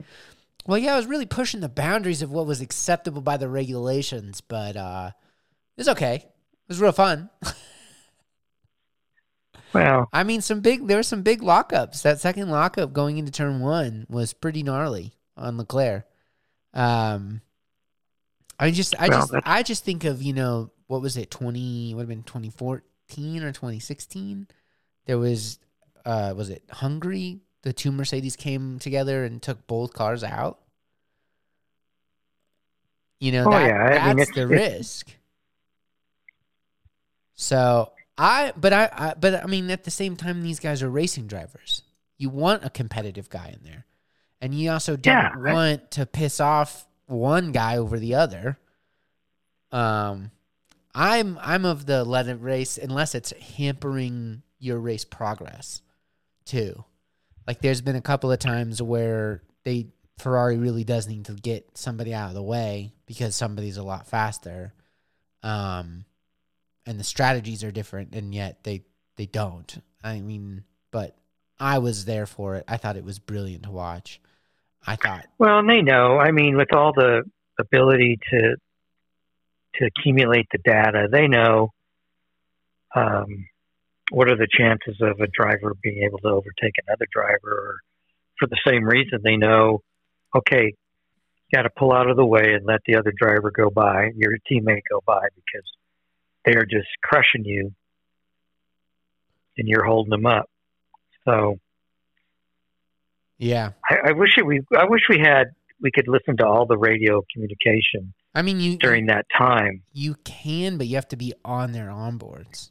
Well, 0.66 0.78
yeah, 0.78 0.94
I 0.94 0.96
was 0.96 1.06
really 1.06 1.26
pushing 1.26 1.60
the 1.60 1.68
boundaries 1.68 2.22
of 2.22 2.30
what 2.30 2.46
was 2.46 2.60
acceptable 2.60 3.22
by 3.22 3.36
the 3.36 3.48
regulations, 3.48 4.40
but 4.40 4.76
uh 4.76 5.10
it 5.76 5.80
was 5.80 5.88
okay. 5.90 6.14
It 6.16 6.68
was 6.68 6.80
real 6.80 6.92
fun. 6.92 7.30
well, 9.72 10.08
I 10.12 10.22
mean, 10.24 10.40
some 10.40 10.60
big. 10.60 10.86
There 10.86 10.96
were 10.96 11.02
some 11.02 11.22
big 11.22 11.40
lockups. 11.40 12.02
That 12.02 12.20
second 12.20 12.50
lockup 12.50 12.92
going 12.92 13.18
into 13.18 13.32
turn 13.32 13.60
one 13.60 14.06
was 14.08 14.32
pretty 14.32 14.62
gnarly 14.62 15.12
on 15.36 15.56
Leclerc. 15.58 16.04
Um, 16.74 17.40
I 18.58 18.70
just, 18.70 18.94
I 19.00 19.08
Well, 19.08 19.20
just, 19.26 19.34
I 19.44 19.62
just 19.62 19.84
think 19.84 20.04
of 20.04 20.22
you 20.22 20.32
know 20.32 20.70
what 20.86 21.00
was 21.02 21.16
it 21.16 21.30
twenty? 21.30 21.94
Would 21.94 22.02
have 22.02 22.08
been 22.08 22.22
twenty 22.24 22.50
fourteen 22.50 23.42
or 23.42 23.52
twenty 23.52 23.78
sixteen. 23.78 24.48
There 25.06 25.18
was, 25.18 25.58
uh, 26.04 26.34
was 26.36 26.50
it 26.50 26.62
Hungary? 26.70 27.40
The 27.62 27.72
two 27.72 27.90
Mercedes 27.92 28.36
came 28.36 28.78
together 28.78 29.24
and 29.24 29.40
took 29.42 29.66
both 29.66 29.92
cars 29.94 30.22
out. 30.22 30.58
You 33.20 33.32
know, 33.32 33.46
Oh, 33.46 33.50
that, 33.50 33.66
yeah, 33.66 34.04
I 34.04 34.08
mean, 34.08 34.16
that's 34.18 34.30
it's- 34.30 34.34
the 34.48 34.54
it's- 34.54 34.74
risk. 34.78 35.10
So 37.34 37.92
I, 38.18 38.52
but 38.56 38.72
I, 38.72 38.90
I, 38.92 39.14
but 39.18 39.42
I 39.42 39.46
mean, 39.46 39.70
at 39.70 39.84
the 39.84 39.90
same 39.90 40.16
time, 40.16 40.42
these 40.42 40.60
guys 40.60 40.82
are 40.82 40.90
racing 40.90 41.28
drivers. 41.28 41.82
You 42.18 42.30
want 42.30 42.64
a 42.64 42.70
competitive 42.70 43.30
guy 43.30 43.54
in 43.56 43.62
there, 43.64 43.86
and 44.40 44.54
you 44.54 44.70
also 44.70 44.96
don't 44.96 45.14
Yeah, 45.14 45.32
want 45.34 45.92
to 45.92 46.04
piss 46.06 46.40
off 46.40 46.86
one 47.06 47.52
guy 47.52 47.76
over 47.78 47.98
the 47.98 48.16
other. 48.16 48.58
Um, 49.70 50.30
I'm 50.94 51.38
I'm 51.40 51.64
of 51.64 51.86
the 51.86 52.04
let 52.04 52.28
it 52.28 52.40
race 52.40 52.78
unless 52.78 53.14
it's 53.14 53.32
hampering 53.32 54.42
your 54.58 54.78
race 54.80 55.04
progress, 55.04 55.82
too. 56.44 56.84
Like 57.46 57.60
there's 57.60 57.80
been 57.80 57.96
a 57.96 58.02
couple 58.02 58.32
of 58.32 58.38
times 58.40 58.82
where 58.82 59.42
they 59.64 59.88
Ferrari 60.18 60.56
really 60.56 60.84
does 60.84 61.06
need 61.06 61.26
to 61.26 61.34
get 61.34 61.78
somebody 61.78 62.12
out 62.12 62.28
of 62.28 62.34
the 62.34 62.42
way 62.42 62.92
because 63.06 63.36
somebody's 63.36 63.76
a 63.76 63.82
lot 63.82 64.06
faster. 64.08 64.74
Um, 65.42 66.04
and 66.88 66.98
the 66.98 67.04
strategies 67.04 67.62
are 67.62 67.70
different 67.70 68.14
and 68.14 68.34
yet 68.34 68.64
they 68.64 68.82
they 69.16 69.26
don't. 69.26 69.82
I 70.02 70.20
mean, 70.20 70.64
but 70.90 71.16
I 71.60 71.78
was 71.78 72.06
there 72.06 72.24
for 72.24 72.56
it. 72.56 72.64
I 72.66 72.78
thought 72.78 72.96
it 72.96 73.04
was 73.04 73.18
brilliant 73.18 73.64
to 73.64 73.70
watch. 73.70 74.20
I 74.86 74.96
thought 74.96 75.26
well, 75.38 75.58
and 75.58 75.68
they 75.68 75.82
know. 75.82 76.18
I 76.18 76.30
mean, 76.30 76.56
with 76.56 76.72
all 76.74 76.92
the 76.92 77.24
ability 77.60 78.18
to 78.30 78.56
to 79.74 79.84
accumulate 79.84 80.46
the 80.50 80.58
data, 80.64 81.08
they 81.12 81.28
know 81.28 81.72
um, 82.96 83.46
what 84.10 84.30
are 84.30 84.36
the 84.36 84.48
chances 84.50 84.96
of 85.02 85.20
a 85.20 85.26
driver 85.26 85.74
being 85.82 86.04
able 86.04 86.18
to 86.20 86.28
overtake 86.28 86.74
another 86.86 87.06
driver. 87.12 87.52
Or 87.52 87.76
for 88.38 88.48
the 88.48 88.58
same 88.66 88.84
reason, 88.84 89.20
they 89.22 89.36
know, 89.36 89.82
okay, 90.34 90.72
got 91.52 91.62
to 91.62 91.70
pull 91.76 91.92
out 91.92 92.08
of 92.08 92.16
the 92.16 92.24
way 92.24 92.54
and 92.54 92.64
let 92.64 92.80
the 92.86 92.96
other 92.96 93.12
driver 93.16 93.50
go 93.50 93.68
by, 93.68 94.10
your 94.16 94.32
teammate 94.50 94.82
go 94.90 95.02
by, 95.06 95.26
because 95.34 95.66
they 96.48 96.56
are 96.56 96.64
just 96.64 96.88
crushing 97.02 97.44
you, 97.44 97.72
and 99.56 99.68
you're 99.68 99.84
holding 99.84 100.10
them 100.10 100.24
up. 100.24 100.48
So 101.24 101.58
yeah. 103.38 103.70
I, 103.88 104.08
I 104.08 104.12
wish 104.12 104.30
it, 104.38 104.46
we 104.46 104.62
I 104.76 104.84
wish 104.84 105.02
we 105.08 105.18
had 105.18 105.48
we 105.80 105.90
could 105.90 106.08
listen 106.08 106.36
to 106.38 106.46
all 106.46 106.66
the 106.66 106.76
radio 106.76 107.22
communication 107.32 108.12
I 108.34 108.42
mean 108.42 108.60
you 108.60 108.76
during 108.78 109.06
that 109.06 109.26
time. 109.36 109.82
you 109.92 110.14
can, 110.24 110.78
but 110.78 110.86
you 110.86 110.96
have 110.96 111.08
to 111.08 111.16
be 111.16 111.32
on 111.44 111.72
their 111.72 111.88
onboards. 111.88 112.70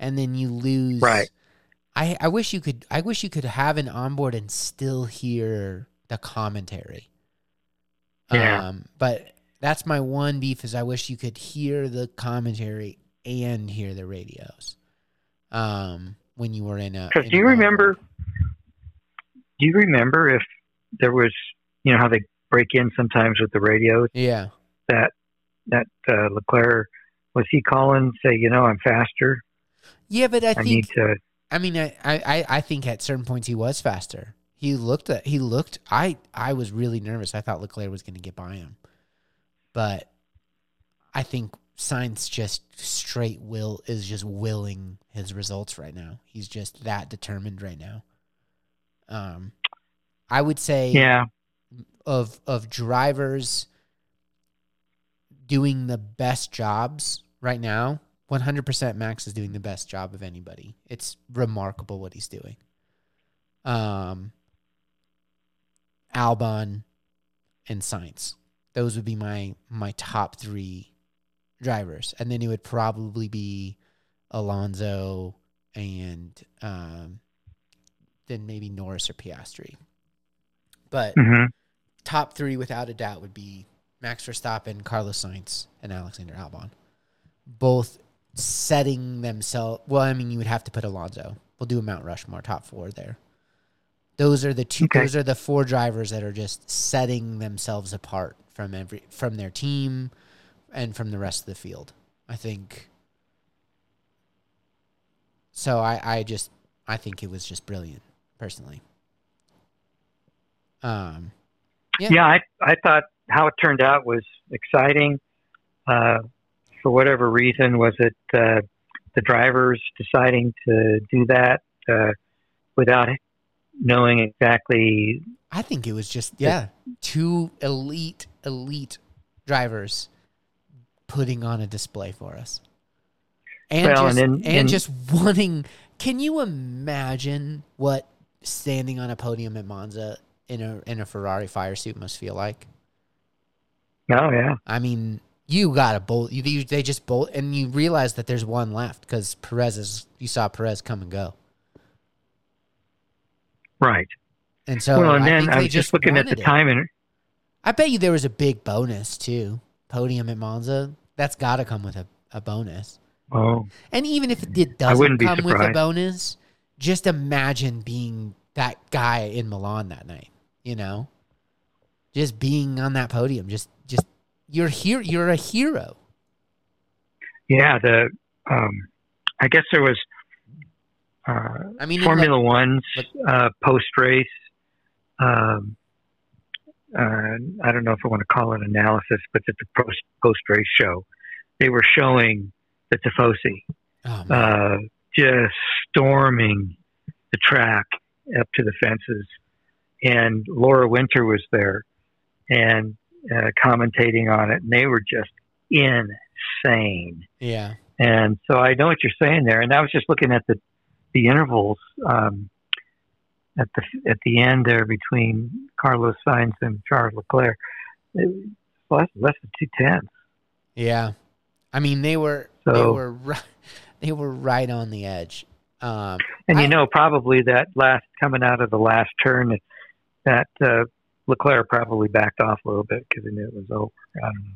And 0.00 0.16
then 0.16 0.34
you 0.34 0.48
lose 0.48 1.02
Right. 1.02 1.28
I, 1.96 2.16
I 2.20 2.28
wish 2.28 2.52
you 2.52 2.60
could 2.60 2.86
I 2.90 3.00
wish 3.00 3.24
you 3.24 3.30
could 3.30 3.44
have 3.44 3.76
an 3.76 3.88
onboard 3.88 4.34
and 4.34 4.50
still 4.50 5.04
hear 5.06 5.88
the 6.06 6.18
commentary. 6.18 7.10
Yeah. 8.32 8.68
Um, 8.68 8.84
but 8.96 9.32
that's 9.60 9.84
my 9.84 9.98
one 9.98 10.38
beef 10.38 10.64
is 10.64 10.74
I 10.74 10.84
wish 10.84 11.10
you 11.10 11.16
could 11.16 11.36
hear 11.36 11.88
the 11.88 12.06
commentary 12.06 12.98
and 13.28 13.70
hear 13.70 13.94
the 13.94 14.06
radios. 14.06 14.76
Um, 15.52 16.16
when 16.36 16.54
you 16.54 16.64
were 16.64 16.78
in 16.78 16.96
a. 16.96 17.10
Because 17.12 17.30
do 17.30 17.36
you 17.36 17.46
remember? 17.46 17.96
Do 19.58 19.66
you 19.66 19.72
remember 19.74 20.28
if 20.28 20.42
there 21.00 21.12
was, 21.12 21.34
you 21.84 21.92
know, 21.92 21.98
how 21.98 22.08
they 22.08 22.22
break 22.50 22.68
in 22.72 22.90
sometimes 22.96 23.40
with 23.40 23.50
the 23.52 23.60
radios 23.60 24.08
Yeah. 24.14 24.48
that 24.88 25.10
that 25.66 25.86
uh, 26.08 26.28
Leclerc 26.32 26.88
was 27.34 27.44
he 27.50 27.60
calling 27.60 28.12
say, 28.24 28.34
you 28.36 28.48
know, 28.50 28.64
I'm 28.64 28.78
faster. 28.78 29.42
Yeah, 30.08 30.28
but 30.28 30.44
I 30.44 30.50
I, 30.50 30.54
think 30.54 30.66
need 30.66 30.88
to. 30.94 31.16
I 31.50 31.58
mean, 31.58 31.76
I, 31.76 31.94
I, 32.04 32.44
I 32.48 32.60
think 32.60 32.86
at 32.86 33.02
certain 33.02 33.24
points 33.24 33.46
he 33.46 33.54
was 33.54 33.80
faster. 33.80 34.34
He 34.54 34.74
looked 34.74 35.10
at 35.10 35.26
he 35.26 35.38
looked. 35.38 35.78
I 35.90 36.16
I 36.32 36.52
was 36.52 36.72
really 36.72 37.00
nervous. 37.00 37.34
I 37.34 37.40
thought 37.40 37.60
Leclerc 37.60 37.90
was 37.90 38.02
going 38.02 38.14
to 38.14 38.20
get 38.20 38.34
by 38.34 38.54
him, 38.54 38.76
but 39.72 40.10
I 41.14 41.22
think 41.22 41.54
Sainz 41.78 42.28
just 42.28 42.62
straight 42.76 43.40
will 43.40 43.80
is 43.86 44.06
just 44.06 44.24
willing 44.24 44.98
his 45.10 45.32
results 45.32 45.78
right 45.78 45.94
now. 45.94 46.18
He's 46.24 46.48
just 46.48 46.82
that 46.84 47.08
determined 47.08 47.62
right 47.62 47.78
now. 47.78 48.02
Um, 49.08 49.52
I 50.28 50.42
would 50.42 50.58
say 50.58 50.90
Yeah, 50.90 51.26
of 52.04 52.40
of 52.46 52.68
drivers 52.68 53.66
doing 55.46 55.86
the 55.86 55.96
best 55.96 56.50
jobs 56.52 57.22
right 57.40 57.60
now, 57.60 58.00
100% 58.30 58.96
Max 58.96 59.26
is 59.26 59.32
doing 59.32 59.52
the 59.52 59.60
best 59.60 59.88
job 59.88 60.12
of 60.12 60.22
anybody. 60.22 60.74
It's 60.86 61.16
remarkable 61.32 62.00
what 62.00 62.12
he's 62.12 62.28
doing. 62.28 62.56
Um 63.64 64.32
Albon 66.14 66.82
and 67.68 67.82
Sainz. 67.82 68.34
Those 68.74 68.96
would 68.96 69.04
be 69.04 69.14
my 69.14 69.54
my 69.70 69.92
top 69.96 70.36
3 70.36 70.90
drivers. 71.60 72.14
And 72.18 72.30
then 72.30 72.42
it 72.42 72.48
would 72.48 72.62
probably 72.62 73.28
be 73.28 73.76
Alonso 74.30 75.34
and 75.74 76.38
um 76.60 77.20
then 78.26 78.46
maybe 78.46 78.68
Norris 78.68 79.08
or 79.08 79.14
Piastri. 79.14 79.76
But 80.90 81.14
hmm 81.14 81.46
top 82.04 82.32
three 82.32 82.56
without 82.56 82.88
a 82.88 82.94
doubt 82.94 83.20
would 83.20 83.34
be 83.34 83.66
Max 84.00 84.26
Verstappen, 84.26 84.82
Carlos 84.82 85.22
Sainz, 85.22 85.66
and 85.82 85.92
Alexander 85.92 86.34
Albon. 86.34 86.70
Both 87.46 87.98
setting 88.34 89.20
themselves. 89.20 89.82
Well, 89.86 90.02
I 90.02 90.14
mean, 90.14 90.30
you 90.30 90.38
would 90.38 90.46
have 90.46 90.64
to 90.64 90.70
put 90.70 90.84
Alonso. 90.84 91.36
We'll 91.58 91.66
do 91.66 91.78
a 91.78 91.82
Mount 91.82 92.04
Rushmore 92.04 92.40
top 92.40 92.64
four 92.64 92.90
there. 92.90 93.18
Those 94.16 94.44
are 94.44 94.54
the 94.54 94.64
two. 94.64 94.84
Okay. 94.84 95.00
Those 95.00 95.16
are 95.16 95.22
the 95.22 95.34
four 95.34 95.64
drivers 95.64 96.10
that 96.10 96.22
are 96.22 96.32
just 96.32 96.70
setting 96.70 97.38
themselves 97.38 97.92
apart 97.92 98.36
from 98.54 98.74
every 98.74 99.02
from 99.10 99.36
their 99.36 99.50
team 99.50 100.10
and 100.72 100.94
from 100.94 101.10
the 101.10 101.18
rest 101.18 101.42
of 101.42 101.46
the 101.46 101.54
field. 101.54 101.92
I 102.28 102.36
think. 102.36 102.88
So 105.52 105.78
I, 105.80 106.00
I 106.02 106.22
just 106.22 106.50
I 106.86 106.96
think 106.96 107.22
it 107.22 107.30
was 107.30 107.44
just 107.44 107.66
brilliant, 107.66 108.02
personally. 108.38 108.80
Um, 110.82 111.32
Yeah. 111.98 112.08
yeah. 112.12 112.26
I 112.26 112.40
I 112.60 112.74
thought 112.82 113.04
how 113.30 113.46
it 113.48 113.54
turned 113.62 113.82
out 113.82 114.06
was 114.06 114.24
exciting. 114.50 115.18
Uh, 115.86 116.18
for 116.82 116.92
whatever 116.92 117.30
reason, 117.30 117.78
was 117.78 117.94
it 117.98 118.16
uh, 118.34 118.60
the 119.14 119.20
drivers 119.22 119.82
deciding 119.96 120.54
to 120.66 121.00
do 121.10 121.24
that 121.26 121.62
uh, 121.90 122.12
without 122.76 123.08
knowing 123.80 124.20
exactly? 124.20 125.22
I 125.50 125.62
think 125.62 125.86
it 125.86 125.92
was 125.92 126.08
just 126.08 126.34
yeah, 126.38 126.68
two 127.00 127.50
elite 127.60 128.26
elite 128.44 128.98
drivers 129.46 130.08
putting 131.08 131.42
on 131.42 131.60
a 131.60 131.66
display 131.66 132.12
for 132.12 132.34
us. 132.36 132.60
And 133.70 133.86
Well, 133.88 134.06
just, 134.06 134.18
and 134.18 134.34
and, 134.34 134.44
then- 134.44 134.54
and- 134.60 134.68
just 134.68 134.88
wanting 135.12 135.64
can 135.98 136.20
you 136.20 136.38
imagine 136.40 137.64
what 137.76 138.06
standing 138.42 139.00
on 139.00 139.10
a 139.10 139.16
podium 139.16 139.56
at 139.56 139.64
Monza 139.66 140.16
in 140.48 140.62
a 140.62 140.80
in 140.86 141.00
a 141.00 141.04
Ferrari 141.06 141.48
fire 141.48 141.74
suit 141.74 141.96
must 141.96 142.18
feel 142.18 142.34
like? 142.34 142.66
Oh 144.10 144.30
yeah, 144.30 144.54
I 144.66 144.78
mean, 144.78 145.20
you 145.48 145.74
got 145.74 145.92
to 145.92 146.00
bolt. 146.00 146.30
You, 146.32 146.42
you, 146.44 146.64
they 146.64 146.82
just 146.82 147.04
bolt, 147.04 147.30
and 147.34 147.54
you 147.54 147.68
realize 147.68 148.14
that 148.14 148.26
there's 148.26 148.44
one 148.44 148.72
left 148.72 149.00
because 149.02 149.34
Perez 149.34 149.76
is. 149.76 150.06
You 150.18 150.28
saw 150.28 150.48
Perez 150.48 150.80
come 150.80 151.02
and 151.02 151.10
go, 151.10 151.34
right. 153.80 154.08
and 154.66 154.82
so 154.82 155.00
well, 155.00 155.14
and 155.14 155.24
I 155.24 155.28
then 155.28 155.40
think 155.42 155.52
I 155.52 155.56
was 155.58 155.64
just 155.66 155.72
just 155.74 155.92
looking 155.92 156.16
at 156.16 156.26
the 156.26 156.32
it. 156.32 156.44
time, 156.44 156.68
and 156.68 156.88
I 157.64 157.72
bet 157.72 157.90
you 157.90 157.98
there 157.98 158.12
was 158.12 158.24
a 158.24 158.30
big 158.30 158.64
bonus 158.64 159.18
too. 159.18 159.60
Podium 159.88 160.28
at 160.28 160.38
Monza. 160.38 160.92
That's 161.16 161.34
got 161.34 161.56
to 161.56 161.64
come 161.64 161.82
with 161.82 161.96
a, 161.96 162.06
a 162.32 162.40
bonus. 162.40 162.98
oh, 163.32 163.66
And 163.92 164.06
even 164.06 164.30
if 164.30 164.42
it 164.56 164.78
doesn't 164.78 165.18
come 165.18 165.44
with 165.44 165.60
a 165.60 165.70
bonus, 165.72 166.36
just 166.78 167.06
imagine 167.06 167.80
being 167.80 168.34
that 168.54 168.76
guy 168.90 169.20
in 169.20 169.48
Milan 169.48 169.88
that 169.88 170.06
night. 170.06 170.30
You 170.62 170.76
know, 170.76 171.08
just 172.14 172.38
being 172.38 172.78
on 172.78 172.92
that 172.92 173.10
podium. 173.10 173.48
Just, 173.48 173.68
just 173.86 174.06
you're 174.48 174.68
here. 174.68 175.00
You're 175.00 175.30
a 175.30 175.36
hero. 175.36 175.96
yeah, 177.48 177.78
the 177.78 178.10
um, 178.50 178.70
I 179.40 179.48
guess 179.48 179.64
there 179.72 179.82
was 179.82 179.98
uh, 181.28 181.58
I 181.78 181.86
mean, 181.86 182.02
Formula 182.02 182.40
One's 182.40 182.82
uh, 183.26 183.50
post 183.62 183.86
race. 183.98 184.26
Um, 185.18 185.76
I 186.96 187.72
don't 187.72 187.84
know 187.84 187.92
if 187.92 187.98
I 188.04 188.08
want 188.08 188.20
to 188.20 188.34
call 188.34 188.54
it 188.54 188.60
analysis, 188.62 189.20
but 189.32 189.42
it's 189.46 189.58
a 189.62 189.82
post 189.82 189.98
post 190.22 190.40
race 190.48 190.66
show. 190.80 191.04
They 191.60 191.68
were 191.68 191.82
showing 191.98 192.52
the 192.90 192.98
Tifosi 192.98 193.64
Oh, 194.04 194.24
uh, 194.34 194.76
just 195.16 195.54
storming 195.88 196.76
the 197.32 197.38
track 197.42 197.84
up 198.38 198.46
to 198.54 198.62
the 198.62 198.72
fences, 198.80 199.26
and 200.02 200.46
Laura 200.48 200.88
Winter 200.88 201.24
was 201.24 201.44
there 201.50 201.82
and 202.48 202.96
uh, 203.30 203.50
commentating 203.62 204.32
on 204.32 204.50
it, 204.52 204.62
and 204.62 204.70
they 204.70 204.86
were 204.86 205.00
just 205.00 205.30
insane. 205.70 207.26
yeah. 207.40 207.74
And 207.98 208.38
so 208.48 208.56
I 208.56 208.74
know 208.74 208.86
what 208.86 208.98
you're 209.02 209.12
saying 209.20 209.42
there. 209.44 209.60
And 209.60 209.72
I 209.72 209.80
was 209.80 209.90
just 209.90 210.08
looking 210.08 210.32
at 210.32 210.44
the 210.46 210.54
the 211.12 211.26
intervals 211.26 211.78
um, 212.06 212.48
at 213.58 213.68
the 213.74 214.10
at 214.10 214.18
the 214.24 214.40
end 214.40 214.64
there 214.66 214.84
between 214.84 215.68
Carlos 215.80 216.14
Sainz 216.26 216.52
and 216.60 216.80
Charles 216.88 217.14
Leclerc. 217.14 217.56
It 218.14 218.28
less, 218.90 219.08
less 219.16 219.34
than 219.42 219.50
two 219.58 219.66
tenths. 219.80 220.06
Yeah, 220.74 221.12
I 221.72 221.80
mean 221.80 222.02
they 222.02 222.16
were 222.16 222.48
they 222.64 222.72
were 222.82 223.12
right, 223.12 223.42
they 224.00 224.12
were 224.12 224.30
right 224.32 224.68
on 224.70 224.90
the 224.90 225.04
edge. 225.06 225.44
Um, 225.80 226.18
And 226.48 226.58
I- 226.58 226.62
you 226.62 226.68
know, 226.68 226.86
probably 226.90 227.42
that 227.42 227.68
last 227.74 228.04
coming 228.20 228.42
out 228.42 228.60
of 228.60 228.70
the 228.70 228.78
last 228.78 229.10
turn, 229.24 229.56
that 230.24 230.48
uh, 230.60 230.84
Leclerc 231.28 231.68
probably 231.68 232.08
backed 232.08 232.40
off 232.40 232.58
a 232.64 232.68
little 232.68 232.84
bit 232.84 233.06
because 233.08 233.24
he 233.24 233.30
knew 233.30 233.46
it 233.46 233.54
was 233.54 233.64
over. 233.70 233.92